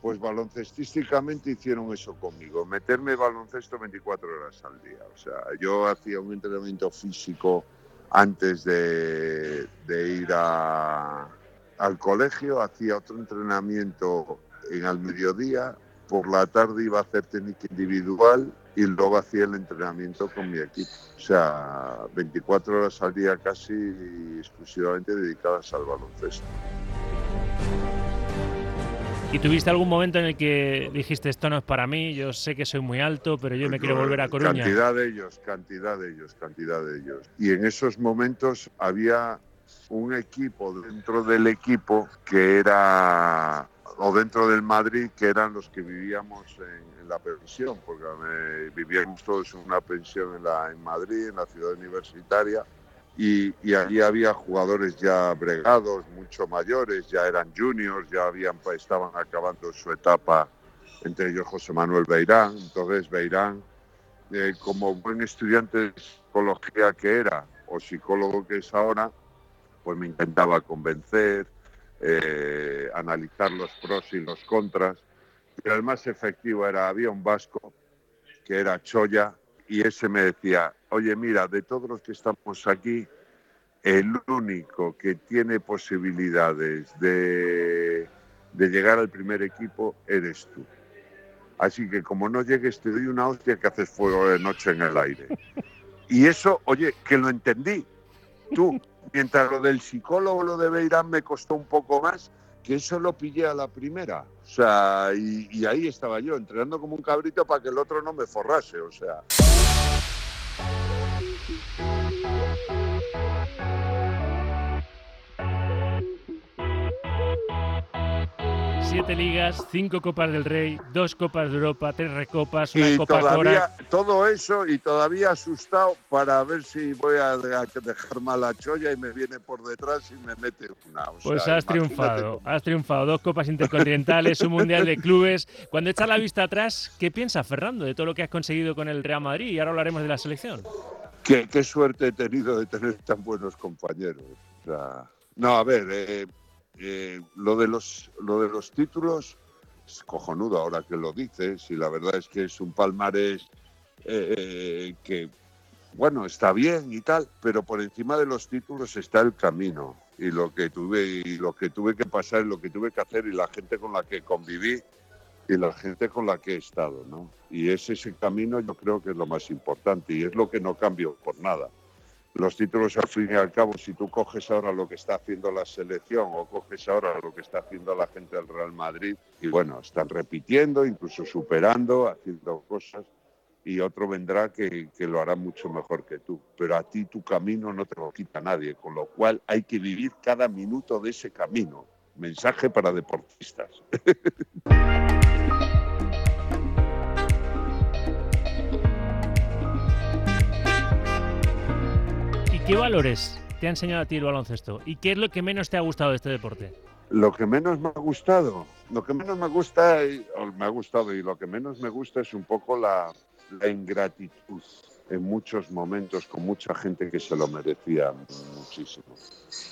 pues 0.00 0.18
baloncestísticamente 0.18 1.50
hicieron 1.50 1.92
eso 1.92 2.14
conmigo, 2.14 2.64
meterme 2.64 3.14
baloncesto 3.14 3.78
24 3.78 4.26
horas 4.26 4.64
al 4.64 4.80
día. 4.82 5.04
O 5.14 5.18
sea, 5.18 5.34
yo 5.60 5.86
hacía 5.86 6.18
un 6.18 6.32
entrenamiento 6.32 6.90
físico 6.90 7.62
antes 8.10 8.64
de, 8.64 9.68
ir 9.88 10.32
al 10.32 11.98
colegio, 11.98 12.60
hacía 12.60 12.96
otro 12.98 13.16
entrenamiento 13.16 14.38
en 14.70 14.84
el 14.84 14.98
mediodía, 14.98 15.76
por 16.08 16.28
la 16.28 16.46
tarde 16.46 16.84
iba 16.84 16.98
a 16.98 17.02
hacer 17.02 17.24
técnica 17.26 17.66
individual 17.70 18.52
y 18.74 18.82
luego 18.84 19.16
hacía 19.18 19.44
el 19.44 19.54
entrenamiento 19.54 20.28
con 20.28 20.50
mi 20.50 20.58
equipo. 20.58 20.90
O 21.16 21.20
sea, 21.20 21.98
24 22.14 22.78
horas 22.78 23.00
al 23.02 23.14
día 23.14 23.36
casi 23.36 23.74
exclusivamente 24.38 25.14
dedicadas 25.14 25.72
al 25.72 25.84
baloncesto. 25.84 26.44
¿Y 29.32 29.38
tuviste 29.38 29.70
algún 29.70 29.88
momento 29.88 30.18
en 30.18 30.24
el 30.24 30.36
que 30.36 30.90
dijiste 30.92 31.28
esto 31.28 31.48
no 31.48 31.58
es 31.58 31.62
para 31.62 31.86
mí, 31.86 32.14
yo 32.14 32.32
sé 32.32 32.56
que 32.56 32.66
soy 32.66 32.80
muy 32.80 32.98
alto, 32.98 33.38
pero 33.38 33.54
yo 33.54 33.68
me 33.68 33.78
quiero 33.78 33.96
volver 33.96 34.20
a 34.22 34.28
Coruña? 34.28 34.64
Cantidad 34.64 34.92
de 34.92 35.08
ellos, 35.08 35.40
cantidad 35.46 35.96
de 35.96 36.10
ellos, 36.10 36.34
cantidad 36.34 36.84
de 36.84 36.98
ellos. 36.98 37.30
Y 37.38 37.52
en 37.52 37.64
esos 37.64 37.96
momentos 38.00 38.68
había 38.76 39.38
un 39.88 40.14
equipo 40.14 40.72
dentro 40.80 41.22
del 41.22 41.46
equipo 41.46 42.08
que 42.24 42.58
era, 42.58 43.68
o 43.98 44.12
dentro 44.12 44.48
del 44.48 44.62
Madrid, 44.62 45.10
que 45.16 45.26
eran 45.26 45.52
los 45.52 45.70
que 45.70 45.82
vivíamos 45.82 46.46
en, 46.58 47.08
la 47.08 47.18
pensión, 47.18 47.76
porque 47.84 48.04
vivíamos 48.74 49.24
todos 49.24 49.52
en 49.54 49.60
una 49.60 49.80
pensión 49.80 50.36
en, 50.36 50.44
la, 50.44 50.70
en 50.70 50.80
Madrid, 50.80 51.28
en 51.28 51.36
la 51.36 51.46
ciudad 51.46 51.72
universitaria 51.72 52.64
y, 53.16 53.74
allí 53.74 54.00
había 54.00 54.32
jugadores 54.32 54.96
ya 54.96 55.34
bregados, 55.34 56.06
mucho 56.14 56.46
mayores, 56.46 57.08
ya 57.08 57.26
eran 57.26 57.52
juniors, 57.56 58.08
ya 58.10 58.26
habían, 58.26 58.56
pues, 58.58 58.82
estaban 58.82 59.10
acabando 59.14 59.72
su 59.72 59.92
etapa, 59.92 60.48
entre 61.04 61.30
ellos 61.30 61.46
José 61.46 61.72
Manuel 61.72 62.04
Beirán. 62.08 62.56
Entonces 62.56 63.10
Beirán, 63.10 63.62
eh, 64.30 64.54
como 64.58 64.94
buen 64.94 65.22
estudiante 65.22 65.78
de 65.78 65.92
psicología 66.00 66.92
que 66.92 67.18
era, 67.18 67.46
o 67.66 67.78
psicólogo 67.78 68.46
que 68.46 68.58
es 68.58 68.72
ahora, 68.72 69.10
pues 69.84 69.98
me 69.98 70.06
intentaba 70.06 70.60
convencer, 70.60 71.46
eh, 72.00 72.88
analizar 72.94 73.50
los 73.50 73.70
pros 73.82 74.12
y 74.12 74.20
los 74.20 74.42
contras. 74.44 74.96
Pero 75.62 75.74
el 75.74 75.82
más 75.82 76.06
efectivo 76.06 76.66
era, 76.66 76.88
había 76.88 77.10
un 77.10 77.22
vasco 77.22 77.72
que 78.44 78.58
era 78.58 78.82
Choya, 78.82 79.34
y 79.70 79.86
ese 79.86 80.08
me 80.08 80.22
decía, 80.22 80.74
oye, 80.88 81.14
mira, 81.14 81.46
de 81.46 81.62
todos 81.62 81.88
los 81.88 82.00
que 82.00 82.10
estamos 82.10 82.66
aquí, 82.66 83.06
el 83.84 84.20
único 84.26 84.96
que 84.98 85.14
tiene 85.14 85.60
posibilidades 85.60 86.92
de, 86.98 88.08
llegar 88.58 88.98
al 88.98 89.08
primer 89.08 89.42
equipo 89.42 89.94
eres 90.08 90.48
tú. 90.52 90.66
Así 91.56 91.88
que 91.88 92.02
como 92.02 92.28
no 92.28 92.42
llegues, 92.42 92.80
te 92.80 92.90
doy 92.90 93.06
una 93.06 93.28
hostia 93.28 93.60
que 93.60 93.68
haces 93.68 93.88
fuego 93.88 94.28
de 94.28 94.40
noche 94.40 94.72
en 94.72 94.82
el 94.82 94.98
aire. 94.98 95.28
Y 96.08 96.26
eso, 96.26 96.60
oye, 96.64 96.92
que 97.04 97.16
lo 97.16 97.28
entendí. 97.28 97.86
Tú, 98.52 98.80
mientras 99.12 99.52
lo 99.52 99.60
del 99.60 99.80
psicólogo, 99.80 100.42
lo 100.42 100.56
de 100.56 100.68
Beirán 100.68 101.10
me 101.10 101.22
costó 101.22 101.54
un 101.54 101.66
poco 101.66 102.02
más, 102.02 102.32
que 102.62 102.74
eso 102.76 102.98
lo 102.98 103.12
pillé 103.16 103.46
a 103.46 103.54
la 103.54 103.68
primera. 103.68 104.24
O 104.44 104.46
sea, 104.46 105.10
y, 105.14 105.48
y 105.50 105.66
ahí 105.66 105.88
estaba 105.88 106.20
yo, 106.20 106.36
entrenando 106.36 106.80
como 106.80 106.96
un 106.96 107.02
cabrito 107.02 107.44
para 107.44 107.62
que 107.62 107.68
el 107.68 107.78
otro 107.78 108.02
no 108.02 108.12
me 108.12 108.26
forrase. 108.26 108.80
O 108.80 108.92
sea. 108.92 109.22
Siete 118.90 119.14
ligas, 119.14 119.64
cinco 119.70 120.00
copas 120.00 120.32
del 120.32 120.44
Rey, 120.44 120.76
dos 120.92 121.14
copas 121.14 121.48
de 121.48 121.58
Europa, 121.58 121.92
tres 121.92 122.10
recopas, 122.12 122.74
una 122.74 122.90
y 122.90 122.96
copa 122.96 123.20
todavía, 123.20 123.70
Todo 123.88 124.26
eso 124.26 124.66
y 124.66 124.78
todavía 124.78 125.30
asustado 125.30 125.96
para 126.08 126.42
ver 126.42 126.64
si 126.64 126.92
voy 126.94 127.16
a 127.18 127.36
dejar 127.36 128.20
mal 128.20 128.42
a 128.42 128.52
Choya 128.52 128.90
y 128.90 128.96
me 128.96 129.12
viene 129.12 129.38
por 129.38 129.62
detrás 129.62 130.10
y 130.10 130.14
me 130.26 130.34
mete 130.34 130.66
una. 130.90 131.04
pues 131.22 131.46
has 131.46 131.64
triunfado, 131.64 132.40
has 132.44 132.64
triunfado. 132.64 133.06
Dos 133.06 133.20
copas 133.20 133.46
intercontinentales, 133.46 134.40
un 134.40 134.50
mundial 134.50 134.84
de 134.84 134.96
clubes. 134.96 135.46
Cuando 135.70 135.90
echas 135.90 136.08
la 136.08 136.18
vista 136.18 136.42
atrás, 136.42 136.92
¿qué 136.98 137.12
piensas, 137.12 137.46
Fernando, 137.46 137.84
de 137.84 137.94
todo 137.94 138.06
lo 138.06 138.14
que 138.16 138.24
has 138.24 138.28
conseguido 138.28 138.74
con 138.74 138.88
el 138.88 139.04
Real 139.04 139.20
Madrid? 139.20 139.52
Y 139.52 139.60
ahora 139.60 139.70
hablaremos 139.70 140.02
de 140.02 140.08
la 140.08 140.18
selección. 140.18 140.62
Qué, 141.22 141.46
qué 141.46 141.62
suerte 141.62 142.08
he 142.08 142.12
tenido 142.12 142.58
de 142.58 142.66
tener 142.66 142.94
tan 142.94 143.22
buenos 143.22 143.56
compañeros. 143.56 144.24
no, 145.36 145.56
a 145.56 145.62
ver. 145.62 145.86
Eh, 145.92 146.26
eh, 146.82 147.20
lo, 147.36 147.56
de 147.56 147.68
los, 147.68 148.10
lo 148.20 148.40
de 148.40 148.48
los 148.48 148.70
títulos 148.70 149.36
es 149.86 150.02
cojonudo 150.04 150.56
ahora 150.56 150.82
que 150.82 150.96
lo 150.96 151.12
dices 151.12 151.70
y 151.70 151.76
la 151.76 151.90
verdad 151.90 152.16
es 152.16 152.26
que 152.26 152.44
es 152.44 152.58
un 152.58 152.72
palmarés 152.72 153.42
eh, 154.04 154.34
eh, 154.38 154.94
que, 155.04 155.28
bueno, 155.92 156.24
está 156.24 156.54
bien 156.54 156.90
y 156.90 157.02
tal, 157.02 157.28
pero 157.42 157.62
por 157.62 157.82
encima 157.82 158.16
de 158.16 158.24
los 158.24 158.48
títulos 158.48 158.96
está 158.96 159.20
el 159.20 159.34
camino 159.34 159.94
y 160.16 160.30
lo 160.30 160.54
que 160.54 160.70
tuve 160.70 161.02
y 161.02 161.36
lo 161.36 161.52
que 161.52 161.68
tuve 161.68 161.94
que 161.94 162.06
pasar, 162.06 162.46
lo 162.46 162.58
que 162.58 162.70
tuve 162.70 162.90
que 162.90 163.02
hacer 163.02 163.26
y 163.26 163.32
la 163.32 163.48
gente 163.48 163.78
con 163.78 163.92
la 163.92 164.02
que 164.02 164.22
conviví 164.22 164.80
y 165.48 165.56
la 165.58 165.72
gente 165.74 166.08
con 166.08 166.24
la 166.24 166.38
que 166.38 166.54
he 166.54 166.58
estado, 166.58 167.04
¿no? 167.10 167.30
Y 167.50 167.68
es 167.68 167.90
ese 167.90 168.14
camino 168.14 168.58
yo 168.60 168.74
creo 168.74 169.02
que 169.02 169.10
es 169.10 169.16
lo 169.16 169.26
más 169.26 169.50
importante 169.50 170.14
y 170.14 170.22
es 170.22 170.34
lo 170.34 170.48
que 170.48 170.60
no 170.60 170.74
cambio 170.76 171.16
por 171.22 171.38
nada 171.40 171.68
los 172.34 172.56
títulos 172.56 172.96
al 172.96 173.08
fin 173.08 173.28
y 173.30 173.34
al 173.34 173.50
cabo, 173.50 173.76
si 173.76 173.92
tú 173.92 174.08
coges 174.08 174.50
ahora 174.50 174.72
lo 174.72 174.88
que 174.88 174.94
está 174.94 175.16
haciendo 175.16 175.50
la 175.50 175.64
selección 175.64 176.30
o 176.32 176.46
coges 176.46 176.88
ahora 176.88 177.18
lo 177.20 177.34
que 177.34 177.40
está 177.40 177.58
haciendo 177.58 177.94
la 177.94 178.06
gente 178.06 178.36
del 178.36 178.48
Real 178.48 178.72
Madrid, 178.72 179.16
y 179.40 179.48
bueno, 179.48 179.80
están 179.80 180.08
repitiendo, 180.08 180.86
incluso 180.86 181.24
superando, 181.24 182.08
haciendo 182.08 182.60
cosas, 182.68 183.04
y 183.64 183.80
otro 183.80 184.08
vendrá 184.08 184.52
que, 184.52 184.88
que 184.96 185.06
lo 185.06 185.20
hará 185.20 185.36
mucho 185.36 185.68
mejor 185.68 186.04
que 186.04 186.18
tú. 186.18 186.40
Pero 186.56 186.76
a 186.76 186.82
ti 186.82 187.04
tu 187.04 187.22
camino 187.22 187.72
no 187.72 187.84
te 187.84 188.00
lo 188.00 188.10
quita 188.10 188.40
nadie, 188.40 188.74
con 188.74 188.94
lo 188.94 189.06
cual 189.06 189.42
hay 189.46 189.62
que 189.62 189.78
vivir 189.78 190.12
cada 190.22 190.48
minuto 190.48 190.98
de 190.98 191.10
ese 191.10 191.30
camino. 191.30 191.86
Mensaje 192.16 192.70
para 192.70 192.92
deportistas. 192.92 193.70
¿Qué 202.70 202.76
valores 202.76 203.36
te 203.60 203.66
ha 203.66 203.70
enseñado 203.70 204.02
a 204.02 204.06
ti 204.06 204.14
el 204.14 204.22
baloncesto? 204.22 204.80
¿Y 204.84 204.94
qué 204.94 205.10
es 205.10 205.18
lo 205.18 205.28
que 205.28 205.42
menos 205.42 205.68
te 205.68 205.76
ha 205.76 205.80
gustado 205.80 206.10
de 206.10 206.16
este 206.16 206.28
deporte? 206.28 206.72
Lo 207.10 207.32
que 207.32 207.44
menos 207.44 207.80
me 207.80 207.88
ha 207.88 207.98
gustado, 207.98 208.64
lo 208.92 209.02
que 209.02 209.12
menos 209.12 209.36
me 209.36 209.48
gusta, 209.48 209.98
o 210.36 210.46
me 210.52 210.64
ha 210.64 210.68
gustado, 210.68 211.12
y 211.12 211.20
lo 211.20 211.36
que 211.36 211.48
menos 211.48 211.80
me 211.80 211.88
gusta 211.88 212.20
es 212.20 212.32
un 212.32 212.44
poco 212.44 212.78
la, 212.78 213.12
la 213.58 213.66
ingratitud 213.66 214.62
en 215.10 215.20
muchos 215.20 215.68
momentos 215.72 216.26
con 216.26 216.46
mucha 216.46 216.72
gente 216.72 217.10
que 217.10 217.18
se 217.18 217.34
lo 217.34 217.48
merecía 217.48 218.12
muchísimo. 218.56 219.16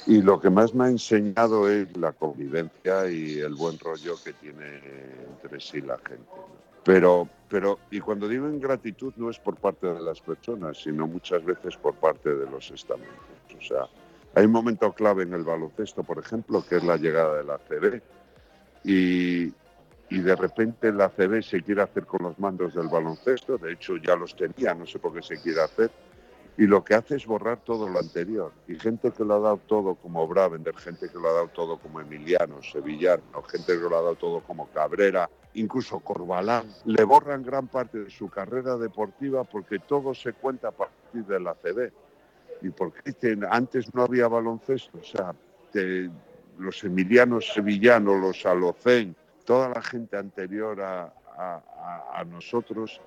Y 0.09 0.21
lo 0.21 0.41
que 0.41 0.51
más 0.51 0.75
me 0.75 0.87
ha 0.87 0.89
enseñado 0.89 1.71
es 1.71 1.97
la 1.97 2.11
convivencia 2.11 3.09
y 3.09 3.39
el 3.39 3.55
buen 3.55 3.79
rollo 3.79 4.17
que 4.25 4.33
tiene 4.33 4.81
entre 5.29 5.61
sí 5.61 5.81
la 5.83 5.99
gente. 5.99 6.27
Pero, 6.85 7.29
pero, 7.49 7.79
y 7.91 8.01
cuando 8.01 8.29
digo 8.29 8.49
ingratitud 8.49 9.13
no 9.17 9.31
es 9.31 9.39
por 9.39 9.57
parte 9.57 9.87
de 9.87 10.01
las 10.01 10.21
personas, 10.21 10.79
sino 10.79 11.07
muchas 11.07 11.45
veces 11.45 11.77
por 11.77 11.95
parte 11.95 12.35
de 12.35 12.51
los 12.51 12.71
estamentos. 12.71 13.17
O 13.57 13.63
sea, 13.63 13.87
hay 14.35 14.47
un 14.47 14.53
momento 14.53 14.93
clave 14.93 15.25
en 15.25 15.33
el 15.33 15.45
baloncesto, 15.45 16.03
por 16.03 16.19
ejemplo, 16.19 16.65
que 16.67 16.77
es 16.77 16.85
la 16.85 16.97
llegada 16.97 17.37
de 17.37 17.45
la 17.45 17.59
CB. 17.59 18.03
Y, 18.85 19.53
y 20.11 20.21
de 20.21 20.37
repente 20.37 20.93
la 20.93 21.11
CB 21.11 21.43
se 21.43 21.63
quiere 21.63 21.83
hacer 21.83 22.07
con 22.07 22.23
los 22.23 22.39
mandos 22.39 22.75
del 22.75 22.89
baloncesto, 22.89 23.59
de 23.59 23.73
hecho 23.73 23.97
ya 23.97 24.17
los 24.17 24.35
tenía, 24.35 24.75
no 24.75 24.87
sé 24.87 24.99
por 24.99 25.13
qué 25.13 25.23
se 25.23 25.41
quiere 25.41 25.61
hacer, 25.61 25.91
y 26.59 26.67
lo 26.67 26.85
que 26.85 26.95
hace 26.95 27.15
es 27.15 27.25
borrar 27.25 27.61
todo 27.61 27.89
lo 27.89 28.01
anterior. 28.01 28.53
Y 28.67 28.75
gente 28.75 29.13
que 29.13 29.25
lo 29.25 29.35
ha 29.35 29.39
dado 29.39 29.61
todo 29.69 29.95
como 29.95 30.27
Bravender, 30.27 30.75
gente 30.77 31.09
que 31.09 31.17
lo 31.17 31.29
ha 31.29 31.33
dado 31.33 31.49
todo 31.49 31.79
como 31.79 32.01
Emiliano, 32.01 32.61
Sevillano, 32.65 33.23
gente 33.45 33.75
que 33.75 33.89
lo 33.89 33.97
ha 33.97 34.03
dado 34.03 34.17
todo 34.17 34.41
como 34.41 34.69
Cabrera, 34.71 35.31
incluso 35.55 36.01
Corbalán, 36.01 36.67
le 36.85 37.05
borran 37.05 37.45
gran 37.45 37.69
parte 37.69 38.01
de 38.01 38.11
su 38.11 38.29
carrera 38.29 38.77
deportiva 38.77 39.45
porque 39.45 39.79
todo 39.79 40.13
se 40.15 40.33
cuenta 40.33 40.69
a 40.69 40.73
partir 40.73 41.25
de 41.27 41.39
la 41.39 41.55
CB. 41.55 41.93
Y 42.63 42.71
porque 42.71 43.15
antes 43.49 43.95
no 43.95 44.03
había 44.03 44.27
baloncesto, 44.27 44.99
o 44.99 45.05
sea, 45.05 45.33
los 46.59 46.83
emilianos 46.83 47.53
sevillanos, 47.55 48.21
los 48.21 48.45
alocén, 48.45 49.15
toda 49.45 49.69
la 49.69 49.81
gente 49.81 50.17
anterior 50.17 50.81
a, 50.81 51.13
nosotros 52.25 53.01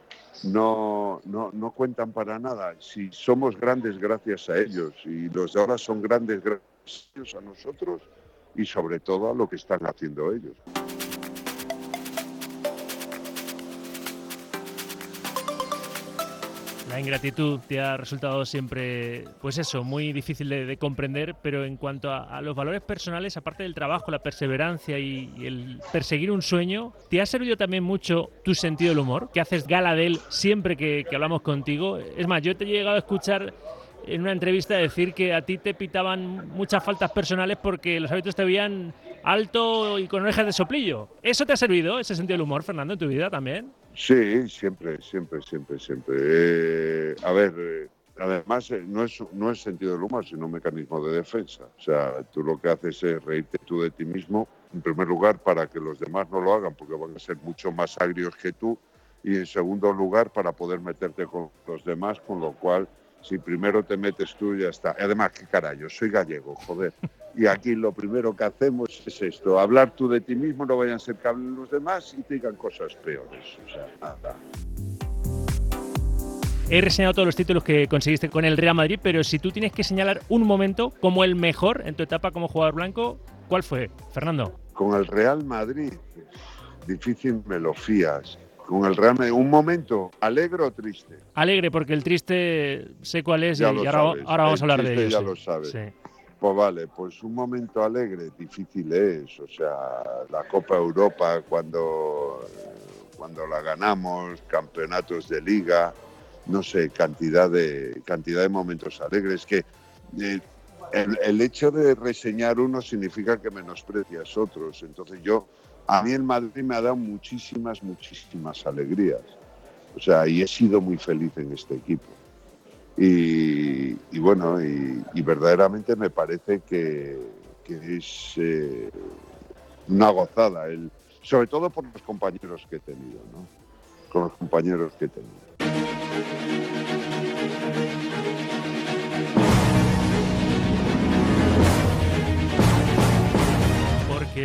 no, 0.44 1.22
no, 1.26 1.52
no, 1.54 1.72
cuentan 1.72 2.12
para 2.12 2.40
nada. 2.40 2.76
Si 2.80 3.10
somos 3.12 3.60
grandes 3.60 3.98
gracias 3.98 4.50
a 4.50 4.58
ellos 4.58 4.94
y 5.06 5.30
los 5.30 5.54
de 5.54 5.62
ahora 5.62 5.78
son 5.78 6.02
grandes 6.02 6.42
gracias 6.42 7.36
a 7.36 7.42
nosotros 7.42 8.02
y 8.56 8.66
sobre 8.66 9.00
todo 9.00 9.32
a 9.32 9.36
lo 9.36 9.48
que 9.48 9.56
están 9.56 9.80
haciendo 9.86 10.32
ellos. 10.32 10.58
La 16.92 17.00
ingratitud 17.00 17.62
te 17.70 17.80
ha 17.80 17.96
resultado 17.96 18.44
siempre, 18.46 19.24
pues 19.40 19.58
eso, 19.58 19.82
muy 19.82 20.12
difícil 20.12 20.50
de, 20.50 20.76
comprender, 20.76 21.36
pero 21.42 21.64
en 21.64 21.78
cuanto 21.78 22.12
a, 22.12 22.42
los 22.42 22.54
valores 22.54 22.82
personales, 22.82 23.38
aparte 23.38 23.64
del 23.64 23.74
trabajo, 23.74 24.12
la 24.12 24.20
perseverancia 24.20 25.00
y, 25.00 25.32
el 25.42 25.80
perseguir 25.94 26.32
un 26.32 26.42
sueño, 26.42 26.92
¿te 27.10 27.22
ha 27.22 27.26
servido 27.26 27.56
también 27.56 27.86
mucho 27.86 28.30
tu 28.44 28.54
sentido 28.54 28.90
del 28.90 29.00
humor? 29.00 29.30
Que 29.34 29.40
haces 29.40 29.66
gala 29.66 29.96
de 29.96 30.08
él 30.08 30.20
siempre 30.28 30.76
que, 30.76 31.06
que 31.10 31.16
hablamos 31.16 31.42
contigo. 31.44 31.98
Es 31.98 32.28
más, 32.28 32.42
yo 32.42 32.58
te 32.58 32.66
he 32.66 32.68
llegado 32.68 32.96
a 32.96 33.00
escuchar 33.00 33.54
en 34.06 34.22
una 34.22 34.34
entrevista 34.34 34.76
decir 34.76 35.14
que 35.14 35.34
a 35.34 35.44
ti 35.44 35.60
te 35.60 35.74
pitaban 35.74 36.50
muchas 36.50 36.84
faltas 36.84 37.12
personales 37.12 37.58
porque 37.62 38.02
los 38.02 38.12
hábitos 38.12 38.36
te 38.36 38.44
veían 38.44 38.94
alto 39.24 39.98
y 39.98 40.08
con 40.08 40.24
orejas 40.24 40.46
de 40.46 40.52
soplillo. 40.52 41.08
¿Eso 41.24 41.46
te 41.46 41.54
ha 41.54 41.58
servido, 41.58 42.00
ese 42.00 42.16
sentido 42.16 42.36
del 42.36 42.42
humor, 42.42 42.64
Fernando, 42.64 42.94
en 42.94 43.00
tu 43.00 43.08
vida 43.08 43.30
también? 43.30 43.72
Sí, 43.94 44.48
siempre, 44.48 45.02
siempre, 45.02 45.42
siempre, 45.42 45.78
siempre. 45.80 46.16
Eh, 46.18 47.16
a 47.24 47.32
ver, 47.34 47.54
eh, 47.58 47.90
además 48.18 48.72
eh, 48.72 48.84
no, 48.88 49.04
es, 49.04 49.20
no 49.34 49.52
es 49.52 49.62
sentido 49.62 49.94
del 49.94 50.04
humor, 50.04 50.26
sino 50.26 50.46
un 50.46 50.54
mecanismo 50.54 51.06
de 51.06 51.18
defensa. 51.18 51.66
O 51.66 51.82
sea, 51.82 52.24
tú 52.32 52.42
lo 52.42 52.58
que 52.60 52.70
haces 52.70 53.04
es 53.04 53.24
reírte 53.24 53.58
tú 53.66 53.82
de 53.82 53.92
ti 53.92 54.06
mismo, 54.06 54.48
en 54.74 54.82
primer 54.82 55.08
lugar, 55.08 55.40
para 55.40 55.68
que 55.68 55.80
los 55.80 56.00
demás 56.00 56.30
no 56.30 56.40
lo 56.40 56.54
hagan, 56.54 56.74
porque 56.74 56.96
van 56.96 57.16
a 57.16 57.20
ser 57.20 57.38
mucho 57.38 57.72
más 57.72 57.98
agrios 58.00 58.36
que 58.36 58.54
tú, 58.54 58.78
y 59.24 59.36
en 59.36 59.46
segundo 59.46 59.92
lugar, 59.92 60.32
para 60.32 60.52
poder 60.52 60.80
meterte 60.80 61.26
con 61.26 61.52
los 61.68 61.84
demás, 61.84 62.20
con 62.22 62.40
lo 62.40 62.54
cual 62.54 62.88
si 63.22 63.38
primero 63.38 63.84
te 63.84 63.98
metes 63.98 64.36
tú, 64.36 64.56
ya 64.56 64.70
está. 64.70 64.96
Además, 64.98 65.32
qué 65.32 65.46
carajo, 65.46 65.90
soy 65.90 66.10
gallego, 66.10 66.56
joder. 66.56 66.94
Y 67.36 67.46
aquí 67.46 67.76
lo 67.76 67.92
primero 67.92 68.36
que 68.36 68.44
hacemos 68.44 69.02
es 69.06 69.22
esto, 69.22 69.60
hablar 69.60 69.96
tú 69.96 70.10
de 70.10 70.22
ti 70.22 70.36
mismo, 70.36 70.66
no 70.66 70.78
vayan 70.78 70.96
a 70.96 71.00
ser 71.00 71.16
que 71.16 71.28
hablen 71.28 71.56
los 71.56 71.72
demás 71.72 72.14
y 72.18 72.22
te 72.24 72.36
digan 72.36 72.56
cosas 72.56 72.96
peores. 72.96 73.58
O 73.66 73.70
sea, 73.70 73.88
nada. 74.02 74.36
He 76.70 76.80
reseñado 76.80 77.14
todos 77.14 77.26
los 77.26 77.36
títulos 77.36 77.64
que 77.64 77.88
conseguiste 77.88 78.30
con 78.30 78.46
el 78.46 78.56
Real 78.56 78.76
Madrid, 78.76 79.00
pero 79.02 79.24
si 79.24 79.40
tú 79.40 79.52
tienes 79.52 79.74
que 79.74 79.84
señalar 79.84 80.22
un 80.30 80.44
momento 80.44 80.94
como 81.02 81.24
el 81.24 81.36
mejor 81.36 81.84
en 81.86 81.96
tu 81.96 82.04
etapa 82.04 82.32
como 82.32 82.48
jugador 82.48 82.76
blanco, 82.76 83.20
¿cuál 83.50 83.64
fue, 83.64 83.90
Fernando? 84.14 84.58
Con 84.74 84.98
el 84.98 85.06
Real 85.06 85.44
Madrid, 85.44 85.94
difícil 86.88 87.42
me 87.46 87.60
lo 87.60 87.74
fías 87.74 88.38
con 88.66 88.86
el 88.86 88.96
Real 88.96 89.16
Madrid. 89.18 89.34
¿Un 89.34 89.50
momento 89.50 90.12
alegre 90.22 90.64
o 90.64 90.72
triste? 90.72 91.18
Alegre, 91.34 91.70
porque 91.72 91.92
el 91.92 92.06
triste 92.06 92.88
sé 93.02 93.22
cuál 93.22 93.44
es 93.44 93.60
y, 93.60 93.66
ahora, 93.66 94.16
vamos 94.26 94.62
a 94.62 94.64
hablar 94.64 94.82
de 94.82 94.94
ello. 94.94 95.10
Ya 95.10 95.20
lo 95.22 95.36
sabes. 95.36 95.76
Pues 96.42 96.56
vale, 96.56 96.88
pues 96.88 97.22
un 97.22 97.36
momento 97.36 97.84
alegre, 97.84 98.32
difícil 98.36 98.92
es. 98.92 99.40
O 99.40 99.48
sea, 99.48 100.02
la 100.32 100.44
Copa 100.48 100.76
Europa 100.76 101.40
cuando, 101.48 102.48
cuando 103.16 103.46
la 103.46 103.62
ganamos, 103.62 104.42
campeonatos 104.48 105.30
de 105.30 105.40
liga, 105.40 105.94
no 106.48 106.64
sé, 106.64 106.90
cantidad 106.90 107.48
de, 107.48 108.02
cantidad 108.06 108.42
de 108.42 108.50
momentos 108.50 109.00
alegres 109.02 109.46
que... 109.46 109.64
Eh, 110.20 110.40
el, 110.94 111.20
el, 111.24 111.42
hecho 111.42 111.70
de 111.70 111.94
reseñar 111.94 112.60
uno 112.60 112.82
significa 112.82 113.40
que 113.40 113.52
menosprecias 113.52 114.36
otros. 114.36 114.82
Entonces 114.82 115.22
yo 115.22 115.48
a 115.86 116.02
mí 116.02 116.12
el 116.12 116.24
Madrid 116.24 116.64
me 116.64 116.76
ha 116.76 116.82
dado 116.82 116.96
muchísimas, 116.96 117.84
muchísimas 117.84 118.66
alegrías. 118.66 119.22
O 119.96 120.00
sea, 120.00 120.28
y 120.28 120.42
he 120.42 120.48
sido 120.48 120.82
muy 120.82 120.98
feliz 120.98 121.34
en 121.38 121.54
este 121.54 121.76
equipo. 121.76 122.08
Y, 122.98 124.20
bueno, 124.20 124.62
y, 124.62 125.22
verdaderamente 125.22 125.96
me 125.96 126.10
parece 126.10 126.60
que, 126.62 127.18
es 127.68 128.34
eh, 128.36 128.90
una 129.88 130.10
gozada, 130.10 130.68
el, 130.68 130.92
sobre 131.22 131.48
todo 131.48 131.70
por 131.70 131.86
los 131.86 132.02
compañeros 132.02 132.68
que 132.70 132.76
he 132.76 132.80
tenido, 132.80 133.22
¿no? 133.32 133.48
Con 134.12 134.24
los 134.24 134.34
compañeros 134.34 134.94
que 135.00 135.06
he 135.06 135.08
tenido. 135.08 135.52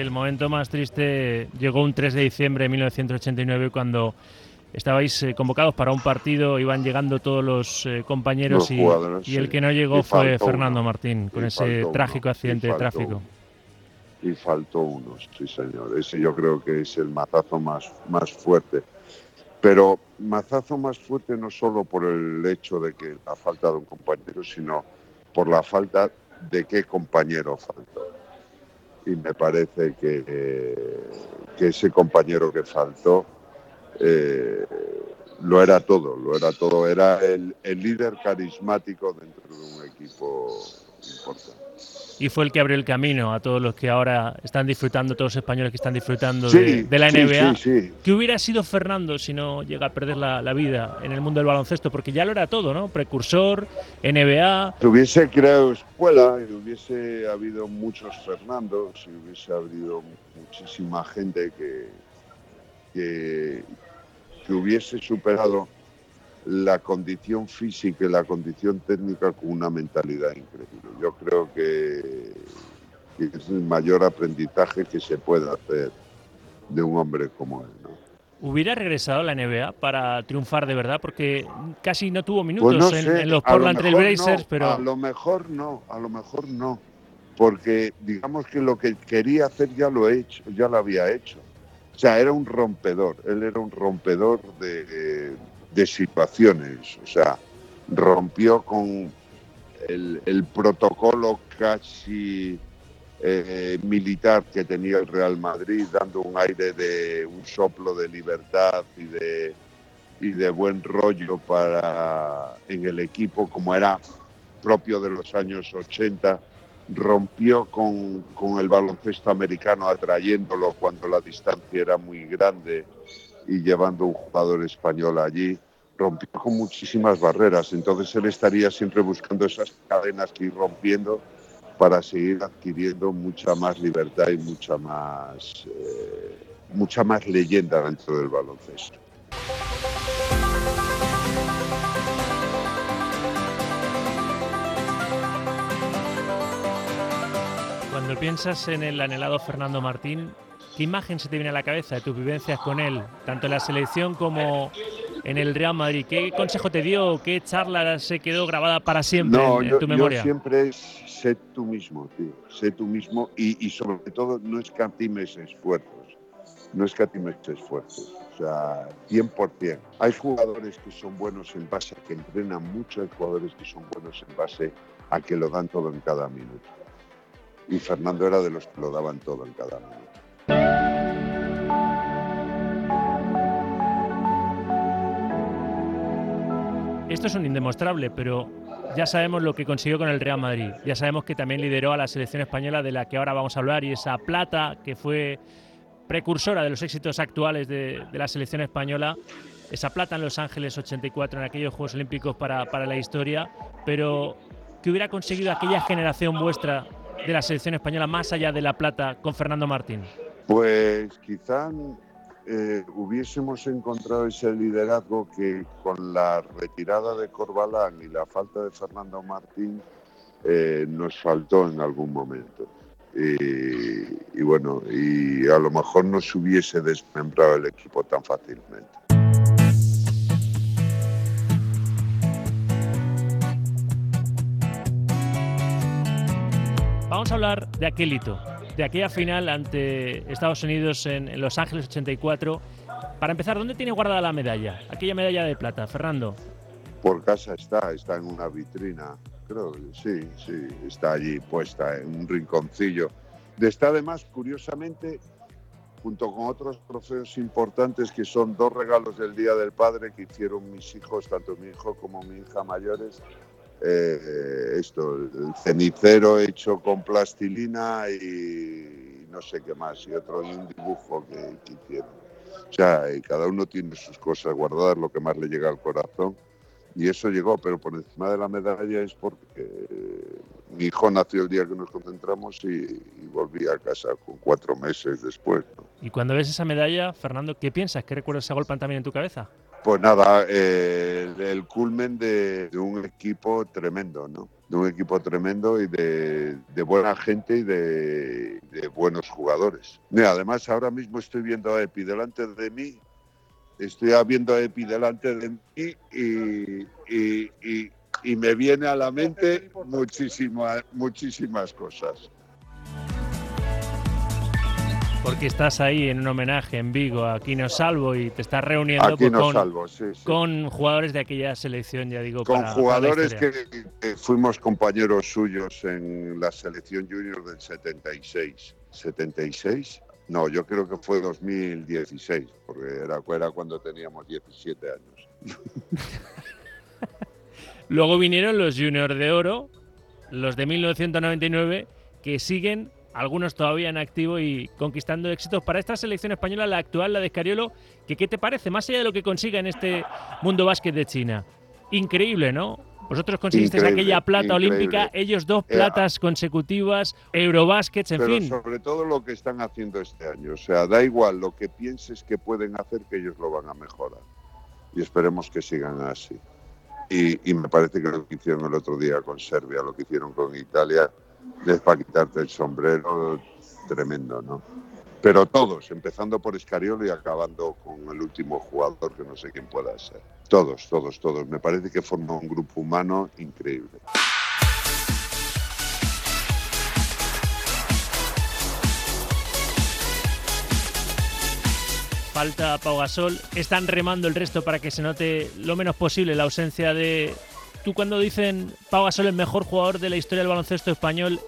el 0.00 0.10
momento 0.10 0.48
más 0.48 0.68
triste 0.68 1.48
llegó 1.58 1.82
un 1.82 1.94
3 1.94 2.14
de 2.14 2.22
diciembre 2.22 2.64
de 2.64 2.68
1989 2.68 3.70
cuando 3.70 4.14
estabais 4.72 5.22
eh, 5.22 5.34
convocados 5.34 5.74
para 5.74 5.92
un 5.92 6.00
partido, 6.00 6.58
iban 6.58 6.84
llegando 6.84 7.18
todos 7.18 7.44
los 7.44 7.86
eh, 7.86 8.04
compañeros 8.06 8.70
y, 8.70 8.80
el 9.36 9.48
que 9.48 9.60
no 9.60 9.70
llegó 9.72 10.02
fue 10.02 10.38
Fernando 10.38 10.82
Martín 10.82 11.28
con 11.28 11.44
ese 11.44 11.84
trágico 11.92 12.28
accidente 12.28 12.68
de 12.68 12.74
tráfico. 12.74 13.22
Y 14.22 14.32
faltó 14.32 14.80
uno, 14.80 15.16
sí 15.36 15.46
señor. 15.46 15.96
Ese 15.98 16.18
yo 16.18 16.34
creo 16.34 16.62
que 16.62 16.80
es 16.80 16.96
el 16.96 17.08
mazazo 17.08 17.60
más, 17.60 17.92
más 18.08 18.32
fuerte. 18.32 18.82
Pero 19.60 19.98
mazazo 20.18 20.76
más 20.76 20.98
fuerte 20.98 21.36
no 21.36 21.50
solo 21.50 21.84
por 21.84 22.04
el 22.04 22.44
hecho 22.46 22.80
de 22.80 22.94
que 22.94 23.16
ha 23.26 23.34
faltado 23.34 23.78
un 23.78 23.84
compañero, 23.84 24.42
sino 24.42 24.84
por 25.32 25.48
la 25.48 25.62
falta 25.62 26.10
de 26.50 26.64
qué 26.64 26.84
compañero 26.84 27.56
faltó 27.56 28.16
y 29.06 29.10
me 29.10 29.32
parece 29.32 29.94
que, 29.94 30.84
que 31.56 31.68
ese 31.68 31.90
compañero 31.90 32.52
que 32.52 32.64
faltó 32.64 33.24
eh, 34.00 34.66
lo 35.42 35.62
era 35.62 35.80
todo, 35.80 36.16
lo 36.16 36.36
era 36.36 36.52
todo, 36.52 36.86
era 36.88 37.24
el, 37.24 37.54
el 37.62 37.82
líder 37.82 38.14
carismático 38.22 39.12
dentro 39.12 39.42
de 39.48 39.76
un 39.76 39.84
equipo 39.86 40.48
importante 41.02 41.66
y 42.18 42.28
fue 42.28 42.44
el 42.44 42.52
que 42.52 42.60
abrió 42.60 42.76
el 42.76 42.84
camino 42.84 43.34
a 43.34 43.40
todos 43.40 43.60
los 43.60 43.74
que 43.74 43.90
ahora 43.90 44.36
están 44.42 44.66
disfrutando, 44.66 45.14
todos 45.14 45.34
los 45.34 45.36
españoles 45.36 45.70
que 45.70 45.76
están 45.76 45.92
disfrutando 45.92 46.50
de, 46.50 46.86
la 46.90 47.10
NBA. 47.10 47.54
¿Qué 48.02 48.12
hubiera 48.12 48.38
sido 48.38 48.62
Fernando 48.62 49.18
si 49.18 49.34
no 49.34 49.62
llega 49.62 49.86
a 49.86 49.92
perder 49.92 50.16
la, 50.16 50.52
vida 50.54 50.98
en 51.02 51.12
el 51.12 51.20
mundo 51.20 51.40
del 51.40 51.46
baloncesto? 51.46 51.90
Porque 51.90 52.12
ya 52.12 52.24
lo 52.24 52.32
era 52.32 52.46
todo, 52.46 52.72
¿no? 52.72 52.88
Precursor, 52.88 53.66
NBA. 54.02 54.76
Si 54.80 54.86
hubiese 54.86 55.28
creado 55.28 55.72
escuela 55.72 56.38
y 56.48 56.52
hubiese 56.52 57.28
habido 57.28 57.68
muchos 57.68 58.16
Fernandos, 58.24 59.02
si 59.04 59.10
hubiese 59.10 59.52
habido 59.52 60.02
muchísima 60.34 61.04
gente 61.04 61.52
que, 61.56 61.88
que, 62.94 63.64
que 64.46 64.52
hubiese 64.52 64.98
superado 64.98 65.68
la 66.46 66.78
condición 66.78 67.48
física 67.48 68.04
y 68.04 68.08
la 68.08 68.24
condición 68.24 68.80
técnica 68.80 69.32
con 69.32 69.50
una 69.50 69.68
mentalidad 69.68 70.30
increíble. 70.30 70.78
Yo 71.02 71.12
creo 71.12 71.52
que, 71.52 72.32
es 73.18 73.48
el 73.48 73.62
mayor 73.62 74.04
aprendizaje 74.04 74.84
que 74.84 75.00
se 75.00 75.18
puede 75.18 75.50
hacer 75.50 75.90
de 76.68 76.82
un 76.82 76.96
hombre 76.96 77.28
como 77.36 77.62
él. 77.62 77.68
¿Hubiera 78.40 78.74
regresado 78.74 79.20
a 79.20 79.24
la 79.24 79.34
NBA 79.34 79.72
para 79.72 80.22
triunfar 80.22 80.66
de 80.66 80.74
verdad? 80.74 81.00
Porque 81.00 81.46
casi 81.82 82.10
no 82.10 82.22
tuvo 82.22 82.44
minutos 82.44 82.90
pues 82.90 83.06
en, 83.06 83.30
los 83.30 83.42
Portland 83.42 83.78
Trail 83.78 83.94
Blazers, 83.96 84.44
pero... 84.44 84.72
A 84.72 84.78
lo 84.78 84.94
mejor 84.94 85.48
no, 85.48 85.82
a 85.88 85.98
lo 85.98 86.08
mejor 86.08 86.46
no. 86.46 86.78
Porque 87.36 87.92
digamos 88.00 88.46
que 88.46 88.60
lo 88.60 88.78
que 88.78 88.94
quería 88.94 89.46
hacer 89.46 89.74
ya 89.74 89.90
lo 89.90 90.08
he 90.08 90.20
hecho, 90.20 90.42
ya 90.54 90.68
lo 90.68 90.76
había 90.76 91.10
hecho. 91.10 91.38
O 91.96 91.98
sea, 91.98 92.18
era 92.20 92.30
un 92.30 92.44
rompedor, 92.44 93.16
él 93.24 93.42
era 93.42 93.58
un 93.58 93.70
rompedor 93.70 94.38
de, 94.58 95.34
situaciones, 95.86 96.98
o 97.02 97.06
sea, 97.06 97.38
rompió 97.88 98.60
con 98.60 99.10
el, 99.88 100.44
protocolo 100.54 101.40
casi 101.58 102.58
eh, 103.22 103.78
militar 103.82 104.44
que 104.44 104.64
tenía 104.64 104.98
el 104.98 105.06
Real 105.06 105.38
Madrid, 105.38 105.86
dando 105.90 106.20
un 106.20 106.36
aire 106.36 106.74
de 106.74 107.24
un 107.24 107.46
soplo 107.46 107.94
de 107.94 108.08
libertad 108.08 108.84
y 108.98 109.04
de, 109.04 109.54
y 110.20 110.32
de 110.32 110.50
buen 110.50 110.82
rollo 110.82 111.38
para 111.38 112.56
en 112.68 112.84
el 112.84 113.00
equipo, 113.00 113.48
como 113.48 113.74
era 113.74 113.98
propio 114.62 115.00
de 115.00 115.08
los 115.08 115.34
años 115.34 115.72
80 115.72 116.40
rompió 116.88 117.64
con, 117.66 118.24
el 118.58 118.68
baloncesto 118.68 119.30
americano 119.30 119.88
atrayéndolo 119.88 120.72
cuando 120.78 121.08
la 121.08 121.20
distancia 121.20 121.80
era 121.80 121.96
muy 121.96 122.26
grande 122.26 122.84
y 123.46 123.62
llevando 123.62 124.06
un 124.06 124.14
jugador 124.14 124.64
español 124.64 125.18
allí, 125.18 125.58
rompió 125.96 126.28
con 126.40 126.56
muchísimas 126.56 127.18
barreras. 127.20 127.72
Entonces 127.72 128.14
él 128.14 128.26
estaría 128.26 128.70
siempre 128.70 129.02
buscando 129.02 129.46
esas 129.46 129.72
cadenas 129.88 130.32
que 130.32 130.44
ir 130.44 130.54
rompiendo 130.54 131.20
para 131.78 132.02
seguir 132.02 132.42
adquiriendo 132.42 133.12
mucha 133.12 133.54
más 133.54 133.78
libertad 133.78 134.28
y 134.28 134.38
mucha 134.38 134.78
más, 134.78 135.66
eh, 135.66 136.38
mucha 136.72 137.04
más 137.04 137.26
leyenda 137.26 137.82
dentro 137.82 138.18
del 138.18 138.28
baloncesto. 138.28 139.05
Cuando 148.06 148.20
piensas 148.20 148.68
en 148.68 148.84
el 148.84 149.00
anhelado 149.00 149.36
Fernando 149.40 149.80
Martín, 149.80 150.30
¿qué 150.76 150.84
imagen 150.84 151.18
se 151.18 151.28
te 151.28 151.38
viene 151.38 151.48
a 151.48 151.52
la 151.52 151.64
cabeza 151.64 151.96
de 151.96 152.02
tus 152.02 152.16
vivencias 152.16 152.56
con 152.60 152.78
él, 152.78 153.02
tanto 153.24 153.46
en 153.46 153.50
la 153.50 153.58
selección 153.58 154.14
como 154.14 154.70
en 155.24 155.36
el 155.38 155.56
Real 155.56 155.74
Madrid? 155.74 156.06
¿Qué 156.08 156.30
consejo 156.30 156.70
te 156.70 156.82
dio? 156.82 157.20
¿Qué 157.20 157.40
charla 157.40 157.98
se 157.98 158.20
quedó 158.20 158.46
grabada 158.46 158.78
para 158.78 159.02
siempre 159.02 159.42
en, 159.42 159.80
tu 159.80 159.88
memoria? 159.88 160.18
Yo 160.18 160.22
siempre 160.22 160.68
es 160.68 160.76
sé 160.76 161.34
tú 161.52 161.64
mismo, 161.64 162.08
tío. 162.16 162.30
Sé 162.48 162.70
tú 162.70 162.86
mismo 162.86 163.28
y, 163.36 163.68
sobre 163.70 164.12
todo 164.12 164.38
no 164.40 164.60
escatimes 164.60 165.36
esfuerzos. 165.36 166.16
No 166.74 166.84
escatimes 166.84 167.34
esfuerzos. 167.48 168.14
O 168.34 168.36
sea, 168.38 168.88
100%. 169.10 169.80
Hay 169.98 170.12
jugadores 170.12 170.78
que 170.78 170.92
son 170.92 171.18
buenos 171.18 171.56
en 171.56 171.68
base 171.68 171.96
a 171.98 172.06
que 172.06 172.14
entrenan 172.14 172.62
mucho, 172.72 173.02
hay 173.02 173.08
jugadores 173.18 173.52
que 173.56 173.64
son 173.64 173.82
buenos 173.92 174.24
en 174.28 174.36
base 174.36 174.72
a 175.10 175.20
que 175.20 175.34
lo 175.34 175.48
dan 175.48 175.66
todo 175.66 175.92
en 175.92 175.98
cada 176.02 176.28
minuto 176.28 176.85
y 177.68 177.78
Fernando 177.78 178.26
era 178.26 178.40
de 178.40 178.50
los 178.50 178.66
que 178.66 178.80
lo 178.80 178.90
daban 178.90 179.18
todo 179.18 179.44
en 179.46 179.52
cada 179.52 179.80
momento. 179.80 180.06
Esto 187.08 187.28
es 187.28 187.34
un 187.34 187.46
indemostrable, 187.46 188.10
pero 188.10 188.48
ya 188.96 189.06
sabemos 189.06 189.42
lo 189.42 189.54
que 189.54 189.64
consiguió 189.64 189.98
con 189.98 190.08
el 190.08 190.20
Real 190.20 190.38
Madrid. 190.38 190.70
Ya 190.84 190.94
sabemos 190.94 191.24
que 191.24 191.34
también 191.34 191.60
lideró 191.60 191.92
a 191.92 191.96
la 191.96 192.08
selección 192.08 192.42
española 192.42 192.82
de 192.82 192.92
la 192.92 193.06
que 193.06 193.16
ahora 193.16 193.32
vamos 193.32 193.56
a 193.56 193.60
hablar 193.60 193.84
y 193.84 193.92
esa 193.92 194.18
plata 194.18 194.78
que 194.84 194.96
fue 194.96 195.38
precursora 196.06 196.62
de 196.62 196.70
los 196.70 196.82
éxitos 196.82 197.18
actuales 197.18 197.68
de, 197.68 198.04
la 198.12 198.28
selección 198.28 198.60
española. 198.60 199.16
Esa 199.70 199.90
plata 199.90 200.16
en 200.16 200.22
Los 200.22 200.38
Ángeles 200.38 200.76
84 200.78 201.40
en 201.40 201.46
aquellos 201.46 201.74
Juegos 201.74 201.94
Olímpicos 201.94 202.36
para, 202.36 202.66
para 202.66 202.86
la 202.86 202.96
historia, 202.96 203.50
pero 203.84 204.36
que 204.82 204.90
hubiera 204.90 205.08
conseguido 205.08 205.52
aquella 205.52 205.80
generación 205.80 206.38
vuestra 206.38 206.86
de 207.26 207.32
la 207.32 207.42
selección 207.42 207.74
española 207.74 208.06
más 208.06 208.32
allá 208.32 208.52
de 208.52 208.62
la 208.62 208.72
plata 208.72 209.16
con 209.20 209.34
Fernando 209.34 209.66
Martín? 209.66 210.02
Pues 210.46 211.18
quizá 211.18 211.70
eh, 212.46 212.84
hubiésemos 212.94 213.66
encontrado 213.66 214.26
ese 214.26 214.52
liderazgo 214.52 215.28
que 215.36 215.64
con 215.82 216.14
la 216.14 216.42
retirada 216.42 217.16
de 217.16 217.28
Corbalán 217.28 218.00
y 218.00 218.08
la 218.08 218.24
falta 218.26 218.62
de 218.62 218.70
Fernando 218.70 219.22
Martín 219.22 219.82
eh, 220.44 220.86
nos 220.88 221.18
faltó 221.20 221.68
en 221.68 221.80
algún 221.80 222.12
momento. 222.12 222.68
Y, 223.18 224.42
bueno, 224.42 224.82
y 224.90 225.48
a 225.48 225.58
lo 225.58 225.70
mejor 225.70 226.04
no 226.04 226.20
se 226.20 226.36
hubiese 226.36 226.82
desmembrado 226.82 227.56
el 227.56 227.66
equipo 227.66 228.04
tan 228.04 228.22
fácilmente. 228.22 229.05
Vamos 237.26 237.32
a 237.32 237.48
hablar 237.48 237.68
de 237.72 237.86
aquel 237.86 238.12
hito, 238.12 238.38
de 238.76 238.84
aquella 238.84 239.08
final 239.08 239.48
ante 239.48 240.32
Estados 240.32 240.62
Unidos 240.62 241.06
en, 241.06 241.40
Los 241.40 241.58
Ángeles 241.58 241.86
84. 241.86 242.60
Para 243.18 243.32
empezar, 243.32 243.58
¿dónde 243.58 243.74
tiene 243.74 243.90
guardada 243.90 244.20
la 244.20 244.32
medalla? 244.32 244.78
Aquella 244.90 245.12
medalla 245.16 245.42
de 245.42 245.56
plata, 245.56 245.88
Fernando. 245.88 246.36
Por 247.02 247.24
casa 247.24 247.54
está, 247.54 247.90
está 247.92 248.14
en 248.14 248.26
una 248.26 248.46
vitrina. 248.46 249.16
Creo 249.48 249.72
que 249.72 249.80
sí, 249.92 250.28
sí, 250.36 250.68
está 250.86 251.14
allí 251.14 251.40
puesta 251.40 251.96
en 251.96 252.14
un 252.14 252.28
rinconcillo. 252.28 253.10
Está 253.60 253.88
además, 253.88 254.24
curiosamente, 254.32 255.18
junto 256.04 256.32
con 256.32 256.46
otros 256.46 256.78
trofeos 256.86 257.36
importantes 257.38 258.12
que 258.12 258.24
son 258.24 258.56
dos 258.56 258.72
regalos 258.72 259.18
del 259.18 259.34
Día 259.34 259.56
del 259.56 259.72
Padre 259.72 260.12
que 260.14 260.22
hicieron 260.22 260.70
mis 260.70 260.94
hijos, 260.94 261.26
tanto 261.28 261.56
mi 261.56 261.70
hijo 261.70 261.96
como 261.96 262.22
mi 262.22 262.38
hija 262.38 262.62
mayores, 262.62 263.20
eh, 263.82 264.76
esto, 264.78 265.16
el 265.16 265.54
cenicero 265.62 266.38
hecho 266.38 266.78
con 266.80 267.02
plastilina 267.02 268.04
y 268.10 269.26
no 269.30 269.42
sé 269.42 269.60
qué 269.62 269.74
más, 269.74 270.06
y 270.06 270.14
otro 270.14 270.42
y 270.42 270.52
un 270.52 270.68
dibujo 270.68 271.24
que, 271.26 271.72
hicieron. 271.72 272.08
O 272.68 272.72
sea, 272.72 273.12
y 273.12 273.20
cada 273.20 273.46
uno 273.46 273.66
tiene 273.66 273.94
sus 273.94 274.18
cosas 274.18 274.54
guardadas, 274.54 274.96
lo 274.96 275.08
que 275.08 275.20
más 275.20 275.36
le 275.36 275.48
llega 275.48 275.68
al 275.68 275.80
corazón. 275.80 276.36
Y 276.94 277.08
eso 277.08 277.28
llegó, 277.28 277.58
pero 277.58 277.78
por 277.78 277.94
encima 277.94 278.30
de 278.30 278.38
la 278.38 278.48
medalla 278.48 279.02
es 279.02 279.14
porque 279.14 279.68
mi 280.76 280.84
hijo 280.84 281.10
nació 281.10 281.42
el 281.42 281.48
día 281.48 281.66
que 281.66 281.74
nos 281.74 281.90
concentramos 281.90 282.62
y, 282.64 283.02
volví 283.32 283.68
a 283.68 283.76
casa 283.76 284.08
con 284.24 284.38
cuatro 284.38 284.74
meses 284.76 285.20
después. 285.20 285.62
Y 286.00 286.08
cuando 286.08 286.34
ves 286.34 286.48
esa 286.48 286.64
medalla, 286.64 287.12
Fernando, 287.12 287.54
¿qué 287.58 287.70
piensas? 287.70 288.02
¿Qué 288.04 288.14
recuerdos 288.14 288.46
se 288.46 288.52
agolpan 288.54 288.78
también 288.78 288.98
en 288.98 289.04
tu 289.04 289.12
cabeza? 289.12 289.50
Pues 289.86 290.00
nada, 290.00 290.44
eh, 290.48 291.32
el, 291.38 291.64
culmen 291.64 292.18
de, 292.18 292.68
un 292.74 293.04
equipo 293.04 293.64
tremendo, 293.66 294.26
¿no? 294.26 294.48
De 294.68 294.76
un 294.76 294.88
equipo 294.88 295.20
tremendo 295.20 295.80
y 295.80 295.86
de, 295.86 296.58
buena 296.84 297.14
gente 297.14 297.58
y 297.58 297.62
de, 297.62 298.60
buenos 298.92 299.30
jugadores. 299.30 300.00
además, 300.12 300.68
ahora 300.68 300.90
mismo 300.90 301.20
estoy 301.20 301.42
viendo 301.42 301.72
a 301.72 301.82
Epi 301.82 302.02
delante 302.02 302.48
de 302.48 302.68
mí, 302.68 302.98
estoy 303.78 304.10
viendo 304.26 304.54
a 304.54 304.60
Epi 304.60 304.84
delante 304.86 305.36
de 305.36 305.50
mí 305.50 305.96
y, 306.10 307.90
y 308.24 308.36
me 308.36 308.56
viene 308.56 308.88
a 308.88 308.96
la 308.96 309.12
mente 309.12 309.70
muchísimas, 309.84 310.82
muchísimas 310.94 311.72
cosas 311.72 312.28
porque 315.26 315.46
estás 315.46 315.80
ahí 315.80 316.08
en 316.08 316.20
un 316.20 316.28
homenaje 316.28 316.78
en 316.78 316.92
Vigo 316.92 317.24
a 317.24 317.40
Quino 317.40 317.68
Salvo 317.68 318.14
y 318.14 318.30
te 318.30 318.42
estás 318.42 318.62
reuniendo 318.62 319.16
pues, 319.16 320.22
con, 320.22 320.70
jugadores 320.70 321.12
de 321.12 321.18
aquella 321.18 321.56
selección, 321.56 322.10
ya 322.10 322.22
digo. 322.22 322.44
Con 322.44 322.64
jugadores 322.66 323.34
que, 323.34 323.52
fuimos 324.16 324.60
compañeros 324.60 325.26
suyos 325.28 325.82
en 325.82 326.38
la 326.38 326.52
selección 326.52 327.08
junior 327.10 327.44
del 327.44 327.60
76. 327.60 328.76
¿76? 328.92 330.00
No, 330.28 330.48
yo 330.48 330.64
creo 330.64 330.88
que 330.88 330.96
fue 330.96 331.20
2016, 331.20 332.46
porque 332.64 332.86
era, 333.04 333.20
era 333.34 333.50
cuando 333.50 333.80
teníamos 333.80 334.28
17 334.28 334.86
años. 334.86 335.58
Luego 337.88 338.16
vinieron 338.18 338.58
los 338.58 338.76
juniors 338.76 339.18
de 339.18 339.32
oro, 339.32 339.70
los 340.30 340.54
de 340.54 340.66
1999, 340.66 341.88
que 342.22 342.38
siguen 342.38 342.92
algunos 343.16 343.54
todavía 343.54 343.88
en 343.88 343.96
activo 343.96 344.38
y 344.38 344.68
conquistando 344.78 345.30
éxitos 345.30 345.62
para 345.62 345.78
esta 345.78 345.96
selección 345.96 346.32
española, 346.32 346.66
la 346.66 346.76
actual, 346.76 347.14
la 347.14 347.20
de 347.20 347.26
Escariolo, 347.26 347.72
que 348.06 348.14
¿qué 348.14 348.28
te 348.28 348.36
parece? 348.36 348.68
Más 348.68 348.88
allá 348.88 348.98
de 348.98 349.04
lo 349.04 349.12
que 349.12 349.22
consiga 349.22 349.58
en 349.58 349.66
este 349.66 350.04
mundo 350.42 350.66
básquet 350.66 350.94
de 350.94 351.06
China. 351.06 351.44
Increíble, 351.90 352.52
¿no? 352.52 352.78
Vosotros 353.08 353.40
conseguisteis 353.40 353.84
aquella 353.84 354.20
plata 354.20 354.54
olímpica, 354.54 355.10
ellos 355.14 355.46
dos 355.46 355.64
eh, 355.68 355.74
platas 355.74 356.18
consecutivas, 356.18 357.14
Eurobásquets, 357.32 358.10
en 358.10 358.18
pero 358.18 358.30
fin. 358.34 358.48
Sobre 358.48 358.80
todo 358.80 359.04
lo 359.04 359.24
que 359.24 359.32
están 359.32 359.60
haciendo 359.60 360.00
este 360.00 360.28
año. 360.28 360.52
O 360.54 360.56
sea, 360.56 360.86
da 360.86 361.02
igual 361.02 361.38
lo 361.38 361.54
que 361.54 361.68
pienses 361.68 362.22
que 362.22 362.36
pueden 362.36 362.78
hacer, 362.78 363.00
que 363.08 363.16
ellos 363.16 363.36
lo 363.38 363.50
van 363.50 363.68
a 363.68 363.74
mejorar. 363.74 364.20
Y 364.94 365.02
esperemos 365.02 365.50
que 365.50 365.62
sigan 365.62 366.00
así. 366.02 366.36
Y, 367.08 367.48
y 367.48 367.54
me 367.54 367.68
parece 367.68 368.02
que 368.02 368.08
lo 368.08 368.26
que 368.26 368.34
hicieron 368.34 368.66
el 368.66 368.74
otro 368.74 368.98
día 368.98 369.22
con 369.22 369.38
Serbia, 369.38 369.82
lo 369.82 369.94
que 369.94 370.02
hicieron 370.02 370.32
con 370.32 370.54
Italia, 370.56 371.08
es 371.64 371.80
para 371.80 371.98
quitarte 371.98 372.40
el 372.40 372.48
sombrero 372.48 373.40
tremendo, 373.88 374.42
¿no? 374.42 374.62
Pero 375.22 375.46
todos, 375.46 375.90
empezando 375.90 376.38
por 376.38 376.54
Escariolo 376.54 377.04
y 377.04 377.10
acabando 377.10 377.74
con 377.82 378.00
el 378.14 378.20
último 378.20 378.60
jugador, 378.60 379.12
que 379.14 379.24
no 379.24 379.36
sé 379.36 379.50
quién 379.50 379.66
pueda 379.66 379.98
ser. 379.98 380.20
Todos, 380.48 380.88
todos, 380.88 381.18
todos. 381.18 381.46
Me 381.48 381.58
parece 381.58 381.90
que 381.90 382.02
forma 382.02 382.34
un 382.34 382.48
grupo 382.48 382.80
humano 382.80 383.30
increíble. 383.38 383.98
falta 392.36 392.76
Pau 392.76 392.98
Gasol, 392.98 393.40
están 393.54 393.88
remando 393.88 394.28
el 394.28 394.34
resto 394.34 394.60
para 394.60 394.78
que 394.78 394.90
se 394.90 395.00
note 395.00 395.50
lo 395.56 395.74
menos 395.74 395.96
posible 395.96 396.34
la 396.34 396.42
ausencia 396.42 396.92
de... 396.92 397.34
Tú 397.86 397.94
cuando 397.94 398.18
dicen 398.18 398.74
Pau 398.90 399.04
Gasol 399.04 399.26
el 399.26 399.32
mejor 399.32 399.62
jugador 399.64 400.00
de 400.00 400.10
la 400.10 400.16
historia 400.16 400.40
del 400.40 400.48
baloncesto 400.48 400.90
español, 400.90 401.38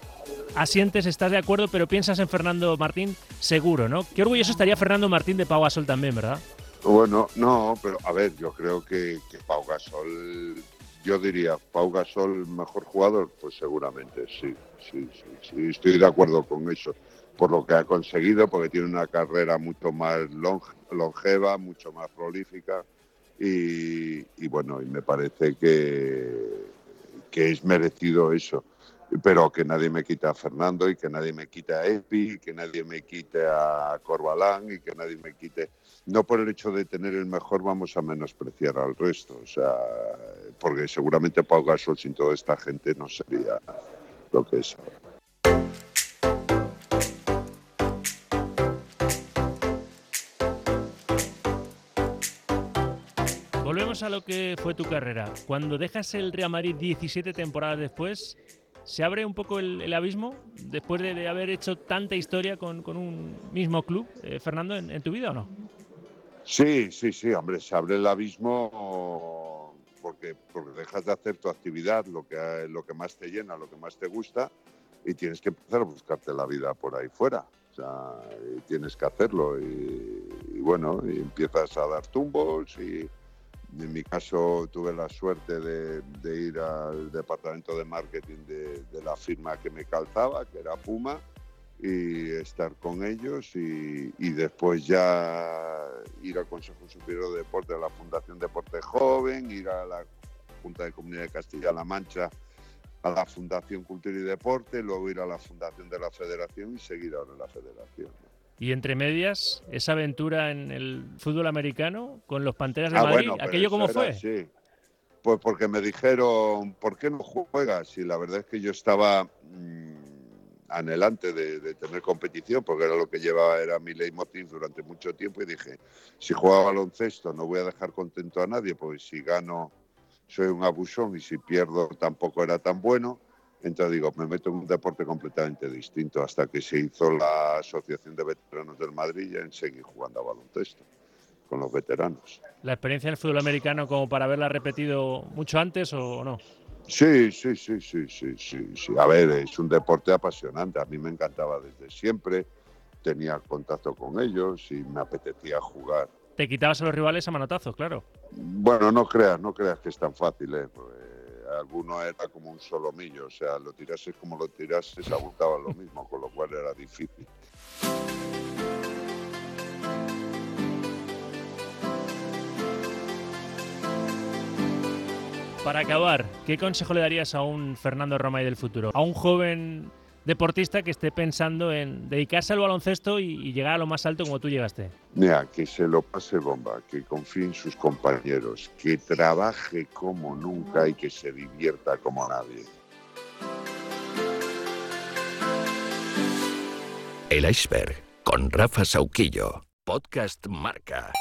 asientes, 0.55 1.05
estás 1.05 1.31
de 1.31 1.37
acuerdo, 1.37 1.67
pero 1.67 1.85
piensas 1.85 2.17
en 2.19 2.29
Fernando 2.29 2.77
Martín 2.77 3.13
seguro, 3.41 3.89
¿no? 3.89 4.05
Qué 4.15 4.21
orgulloso 4.21 4.51
estaría 4.51 4.77
Fernando 4.77 5.09
Martín 5.09 5.35
de 5.35 5.45
Pau 5.45 5.61
Gasol 5.61 5.85
también, 5.85 6.15
¿verdad? 6.15 6.39
Bueno, 6.81 7.27
no, 7.35 7.73
pero 7.83 7.97
a 8.05 8.13
ver, 8.13 8.37
yo 8.37 8.53
creo 8.53 8.85
que, 8.85 9.19
Pau 9.45 9.65
Gasol, 9.65 10.63
yo 11.03 11.19
diría, 11.19 11.57
Pau 11.73 11.91
Gasol 11.91 12.47
mejor 12.47 12.85
jugador, 12.85 13.29
pues 13.41 13.55
seguramente 13.55 14.25
sí, 14.39 14.55
sí, 14.79 15.09
sí, 15.11 15.25
sí, 15.41 15.69
estoy 15.71 15.99
de 15.99 16.05
acuerdo 16.05 16.43
con 16.43 16.71
eso, 16.71 16.95
por 17.35 17.51
lo 17.51 17.65
que 17.65 17.73
ha 17.73 17.83
conseguido, 17.83 18.47
porque 18.47 18.69
tiene 18.69 18.87
una 18.87 19.07
carrera 19.07 19.57
mucho 19.57 19.91
más 19.91 20.19
longeva, 20.89 21.57
mucho 21.57 21.91
más 21.91 22.07
prolífica 22.15 22.85
y, 23.39 24.19
y 24.37 24.47
bueno, 24.49 24.81
y 24.81 24.85
me 24.85 25.01
parece 25.01 25.55
que, 25.55 26.67
que 27.31 27.51
es 27.51 27.63
merecido 27.63 28.33
eso 28.33 28.63
pero 29.23 29.51
que 29.51 29.65
nadie 29.65 29.89
me 29.89 30.03
quite 30.03 30.27
a 30.27 30.33
Fernando 30.33 30.87
y 30.87 30.95
que 30.95 31.09
nadie 31.09 31.33
me 31.33 31.47
quite 31.47 31.73
a 31.73 31.85
Epi, 31.85 32.33
y 32.33 32.39
que 32.39 32.53
nadie 32.53 32.83
me 32.83 33.01
quite 33.01 33.45
a 33.45 33.99
Corbalán 34.03 34.71
y 34.71 34.79
que 34.79 34.93
nadie 34.95 35.17
me 35.17 35.33
quite. 35.33 35.71
No 36.05 36.23
por 36.23 36.39
el 36.39 36.49
hecho 36.49 36.71
de 36.71 36.85
tener 36.85 37.15
el 37.15 37.25
mejor 37.25 37.63
vamos 37.63 37.97
a 37.97 38.01
menospreciar 38.01 38.77
al 38.77 38.95
resto, 38.95 39.39
o 39.43 39.47
sea, 39.47 39.75
porque 40.59 40.87
seguramente 40.87 41.43
Pau 41.43 41.63
Gasol 41.63 41.97
sin 41.97 42.13
toda 42.13 42.33
esta 42.33 42.55
gente 42.57 42.93
no 42.95 43.07
sería 43.07 43.59
lo 44.31 44.45
que 44.45 44.59
es 44.59 44.77
ahora. 44.77 45.08
Volvemos 53.89 54.03
a 54.03 54.09
lo 54.11 54.23
que 54.23 54.55
fue 54.61 54.75
tu 54.75 54.83
carrera. 54.83 55.33
Cuando 55.47 55.75
dejas 55.79 56.13
el 56.13 56.31
Real 56.31 56.51
Madrid 56.51 56.75
17 56.75 57.33
temporadas 57.33 57.79
después, 57.79 58.37
¿Se 58.83 59.03
abre 59.03 59.25
un 59.25 59.33
poco 59.33 59.57
el, 59.57 59.91
abismo 59.91 60.35
después 60.61 61.01
de, 61.01 61.27
haber 61.27 61.49
hecho 61.49 61.75
tanta 61.75 62.15
historia 62.15 62.55
con, 62.57 62.85
un 62.85 63.35
mismo 63.51 63.81
club, 63.81 64.07
eh, 64.21 64.39
Fernando, 64.39 64.75
en, 64.75 65.01
tu 65.01 65.11
vida 65.11 65.31
o 65.31 65.33
no? 65.33 65.49
Sí, 66.43 66.91
sí, 66.91 67.11
sí, 67.11 67.33
hombre, 67.33 67.59
se 67.59 67.75
abre 67.75 67.95
el 67.95 68.05
abismo 68.05 69.75
porque, 70.03 70.35
porque 70.53 70.79
dejas 70.79 71.05
de 71.05 71.11
hacer 71.11 71.37
tu 71.37 71.49
actividad, 71.49 72.05
lo 72.05 72.27
que, 72.27 72.67
lo 72.69 72.85
que 72.85 72.93
más 72.93 73.15
te 73.15 73.27
llena, 73.29 73.57
lo 73.57 73.67
que 73.67 73.75
más 73.75 73.97
te 73.97 74.05
gusta, 74.05 74.51
y 75.03 75.15
tienes 75.15 75.41
que 75.41 75.49
empezar 75.49 75.81
a 75.81 75.85
buscarte 75.85 76.31
la 76.31 76.45
vida 76.45 76.75
por 76.75 76.95
ahí 76.95 77.09
fuera. 77.09 77.43
O 77.71 77.73
sea, 77.73 78.13
tienes 78.67 78.95
que 78.95 79.05
hacerlo 79.05 79.59
y, 79.59 80.29
y 80.53 80.59
bueno, 80.59 81.01
y 81.05 81.17
empiezas 81.17 81.75
a 81.75 81.87
dar 81.87 82.05
tumbos 82.05 82.77
y 82.77 83.09
en 83.77 83.93
mi 83.93 84.03
caso 84.03 84.67
tuve 84.71 84.93
la 84.93 85.07
suerte 85.09 85.59
de, 85.59 86.01
ir 86.35 86.59
al 86.59 87.11
departamento 87.11 87.77
de 87.77 87.85
marketing 87.85 88.45
de, 88.47 89.01
la 89.03 89.15
firma 89.15 89.59
que 89.59 89.69
me 89.69 89.85
calzaba, 89.85 90.45
que 90.45 90.59
era 90.59 90.75
Puma, 90.75 91.19
y 91.81 92.31
estar 92.31 92.75
con 92.75 93.05
ellos 93.05 93.55
y, 93.55 94.11
después 94.31 94.85
ya 94.85 95.87
ir 96.21 96.37
al 96.37 96.47
Consejo 96.47 96.87
Superior 96.87 97.31
de 97.31 97.37
Deporte 97.37 97.73
de 97.73 97.79
la 97.79 97.89
Fundación 97.89 98.37
Deporte 98.37 98.81
Joven, 98.81 99.49
ir 99.49 99.69
a 99.69 99.85
la 99.85 100.05
Junta 100.61 100.83
de 100.83 100.91
Comunidad 100.91 101.23
de 101.23 101.29
Castilla-La 101.29 101.83
Mancha 101.83 102.29
a 103.01 103.09
la 103.11 103.25
Fundación 103.25 103.83
Cultura 103.83 104.15
y 104.17 104.23
Deporte, 104.23 104.83
luego 104.83 105.09
ir 105.09 105.19
a 105.19 105.25
la 105.25 105.37
Fundación 105.37 105.89
de 105.89 105.99
la 105.99 106.11
Federación 106.11 106.75
y 106.75 106.79
seguir 106.79 107.15
ahora 107.15 107.31
en 107.31 107.39
la 107.39 107.47
Federación. 107.47 108.09
Y 108.59 108.73
entre 108.73 108.95
medias, 108.95 109.63
esa 109.71 109.93
aventura 109.93 110.51
en 110.51 110.71
el 110.71 111.05
fútbol 111.17 111.47
americano 111.47 112.21
con 112.25 112.43
los 112.43 112.55
Panteras 112.55 112.91
de 112.91 112.99
ah, 112.99 113.03
Madrid, 113.03 113.29
¿aquello 113.39 113.69
cómo 113.69 113.87
fue? 113.87 114.13
Sí. 114.13 114.47
Pues 115.21 115.39
porque 115.41 115.67
me 115.67 115.81
dijeron, 115.81 116.73
¿por 116.73 116.97
qué 116.97 117.09
no 117.09 117.19
juegas? 117.19 117.97
Y 117.97 118.03
la 118.03 118.17
verdad 118.17 118.39
es 118.39 118.45
que 118.45 118.59
yo 118.59 118.71
estaba 118.71 119.23
mm, 119.23 119.93
anhelante 120.69 121.33
de, 121.33 121.73
tener 121.75 122.01
competición, 122.01 122.63
porque 122.63 122.85
era 122.85 122.95
lo 122.95 123.09
que 123.09 123.19
llevaba, 123.19 123.59
era 123.59 123.79
mi 123.79 123.93
leitmotiv 123.93 124.49
durante 124.49 124.83
mucho 124.83 125.13
tiempo, 125.13 125.41
y 125.41 125.45
dije, 125.45 125.79
si 126.17 126.33
juego 126.33 126.65
baloncesto 126.65 127.33
no 127.33 127.45
voy 127.45 127.59
a 127.59 127.63
dejar 127.63 127.91
contento 127.91 128.41
a 128.41 128.47
nadie, 128.47 128.75
porque 128.75 128.99
si 128.99 129.21
gano 129.21 129.71
soy 130.27 130.47
un 130.47 130.63
abusón 130.63 131.15
y 131.15 131.19
si 131.19 131.37
pierdo 131.37 131.87
tampoco 131.89 132.43
era 132.43 132.59
tan 132.59 132.81
bueno. 132.81 133.19
Entonces 133.61 133.93
digo, 133.93 134.11
me 134.15 134.25
meto 134.25 134.49
en 134.49 134.55
un 134.55 134.67
deporte 134.67 135.05
completamente 135.05 135.69
distinto 135.69 136.23
hasta 136.23 136.47
que 136.47 136.61
se 136.61 136.79
hizo 136.79 137.11
la 137.11 137.57
Asociación 137.57 138.15
de 138.15 138.23
Veteranos 138.23 138.77
del 138.77 138.91
Madrid 138.91 139.31
y 139.33 139.35
en 139.37 139.51
seguí 139.51 139.81
jugando 139.81 140.21
a 140.21 140.23
baloncesto 140.23 140.83
con 141.47 141.59
los 141.59 141.71
veteranos. 141.71 142.41
¿La 142.63 142.73
experiencia 142.73 143.07
en 143.07 143.13
el 143.13 143.17
fútbol 143.17 143.39
americano 143.39 143.87
como 143.87 144.07
para 144.07 144.25
haberla 144.25 144.47
repetido 144.47 145.23
mucho 145.33 145.59
antes 145.59 145.91
o 145.93 146.23
no? 146.23 146.37
Sí, 146.87 147.31
sí, 147.31 147.55
sí, 147.55 147.79
sí, 147.81 148.07
sí, 148.07 148.37
sí, 148.37 148.75
sí. 148.75 148.93
A 148.97 149.05
ver, 149.05 149.29
es 149.29 149.59
un 149.59 149.67
deporte 149.67 150.11
apasionante. 150.11 150.79
A 150.79 150.85
mí 150.85 150.97
me 150.97 151.09
encantaba 151.09 151.59
desde 151.59 151.89
siempre. 151.89 152.47
Tenía 153.03 153.39
contacto 153.39 153.93
con 153.93 154.19
ellos 154.19 154.71
y 154.71 154.83
me 154.83 155.01
apetecía 155.01 155.59
jugar. 155.61 156.09
¿Te 156.35 156.47
quitabas 156.47 156.81
a 156.81 156.85
los 156.85 156.95
rivales 156.95 157.27
a 157.27 157.31
manotazos, 157.31 157.75
claro? 157.75 158.03
Bueno, 158.31 158.91
no 158.91 159.05
creas, 159.05 159.39
no 159.39 159.53
creas 159.53 159.79
que 159.79 159.89
es 159.89 159.97
tan 159.97 160.15
fácil, 160.15 160.53
¿eh? 160.55 160.67
Alguno 161.57 162.01
era 162.01 162.27
como 162.27 162.51
un 162.51 162.59
solomillo, 162.59 163.27
o 163.27 163.29
sea, 163.29 163.57
lo 163.59 163.73
tirases 163.73 164.15
como 164.15 164.37
lo 164.37 164.47
tirases, 164.47 165.11
abultaba 165.11 165.57
lo 165.57 165.73
mismo, 165.73 166.07
con 166.07 166.21
lo 166.21 166.29
cual 166.29 166.53
era 166.53 166.73
difícil. 166.73 167.27
Para 175.63 175.81
acabar, 175.81 176.25
¿qué 176.45 176.57
consejo 176.57 176.93
le 176.93 177.01
darías 177.01 177.35
a 177.35 177.41
un 177.41 177.75
Fernando 177.75 178.17
Romay 178.17 178.45
del 178.45 178.55
futuro? 178.55 178.91
A 178.93 179.01
un 179.01 179.13
joven 179.13 179.91
deportista 180.29 180.83
que 180.83 180.91
esté 180.91 181.11
pensando 181.11 181.73
en 181.73 182.07
dedicarse 182.07 182.53
al 182.53 182.59
baloncesto 182.59 183.19
y, 183.19 183.51
llegar 183.51 183.73
a 183.73 183.77
lo 183.79 183.87
más 183.87 184.05
alto 184.05 184.23
como 184.23 184.39
tú 184.39 184.47
llegaste? 184.47 184.91
Mira, 185.15 185.47
que 185.51 185.65
se 185.65 185.87
lo 185.87 186.03
pase 186.03 186.37
bomba, 186.37 186.81
que 186.89 187.01
confíe 187.01 187.45
en 187.45 187.53
sus 187.55 187.75
compañeros, 187.75 188.69
que 188.81 188.97
trabaje 188.97 189.87
como 189.87 190.35
nunca 190.35 190.87
y 190.87 190.93
que 190.93 191.09
se 191.09 191.31
divierta 191.31 191.97
como 191.97 192.27
nadie. 192.29 192.63
El 197.31 197.49
iceberg 197.49 197.95
con 198.23 198.51
Rafa 198.51 198.85
Sauquillo, 198.85 199.63
podcast 199.83 200.45
Marca. 200.47 201.11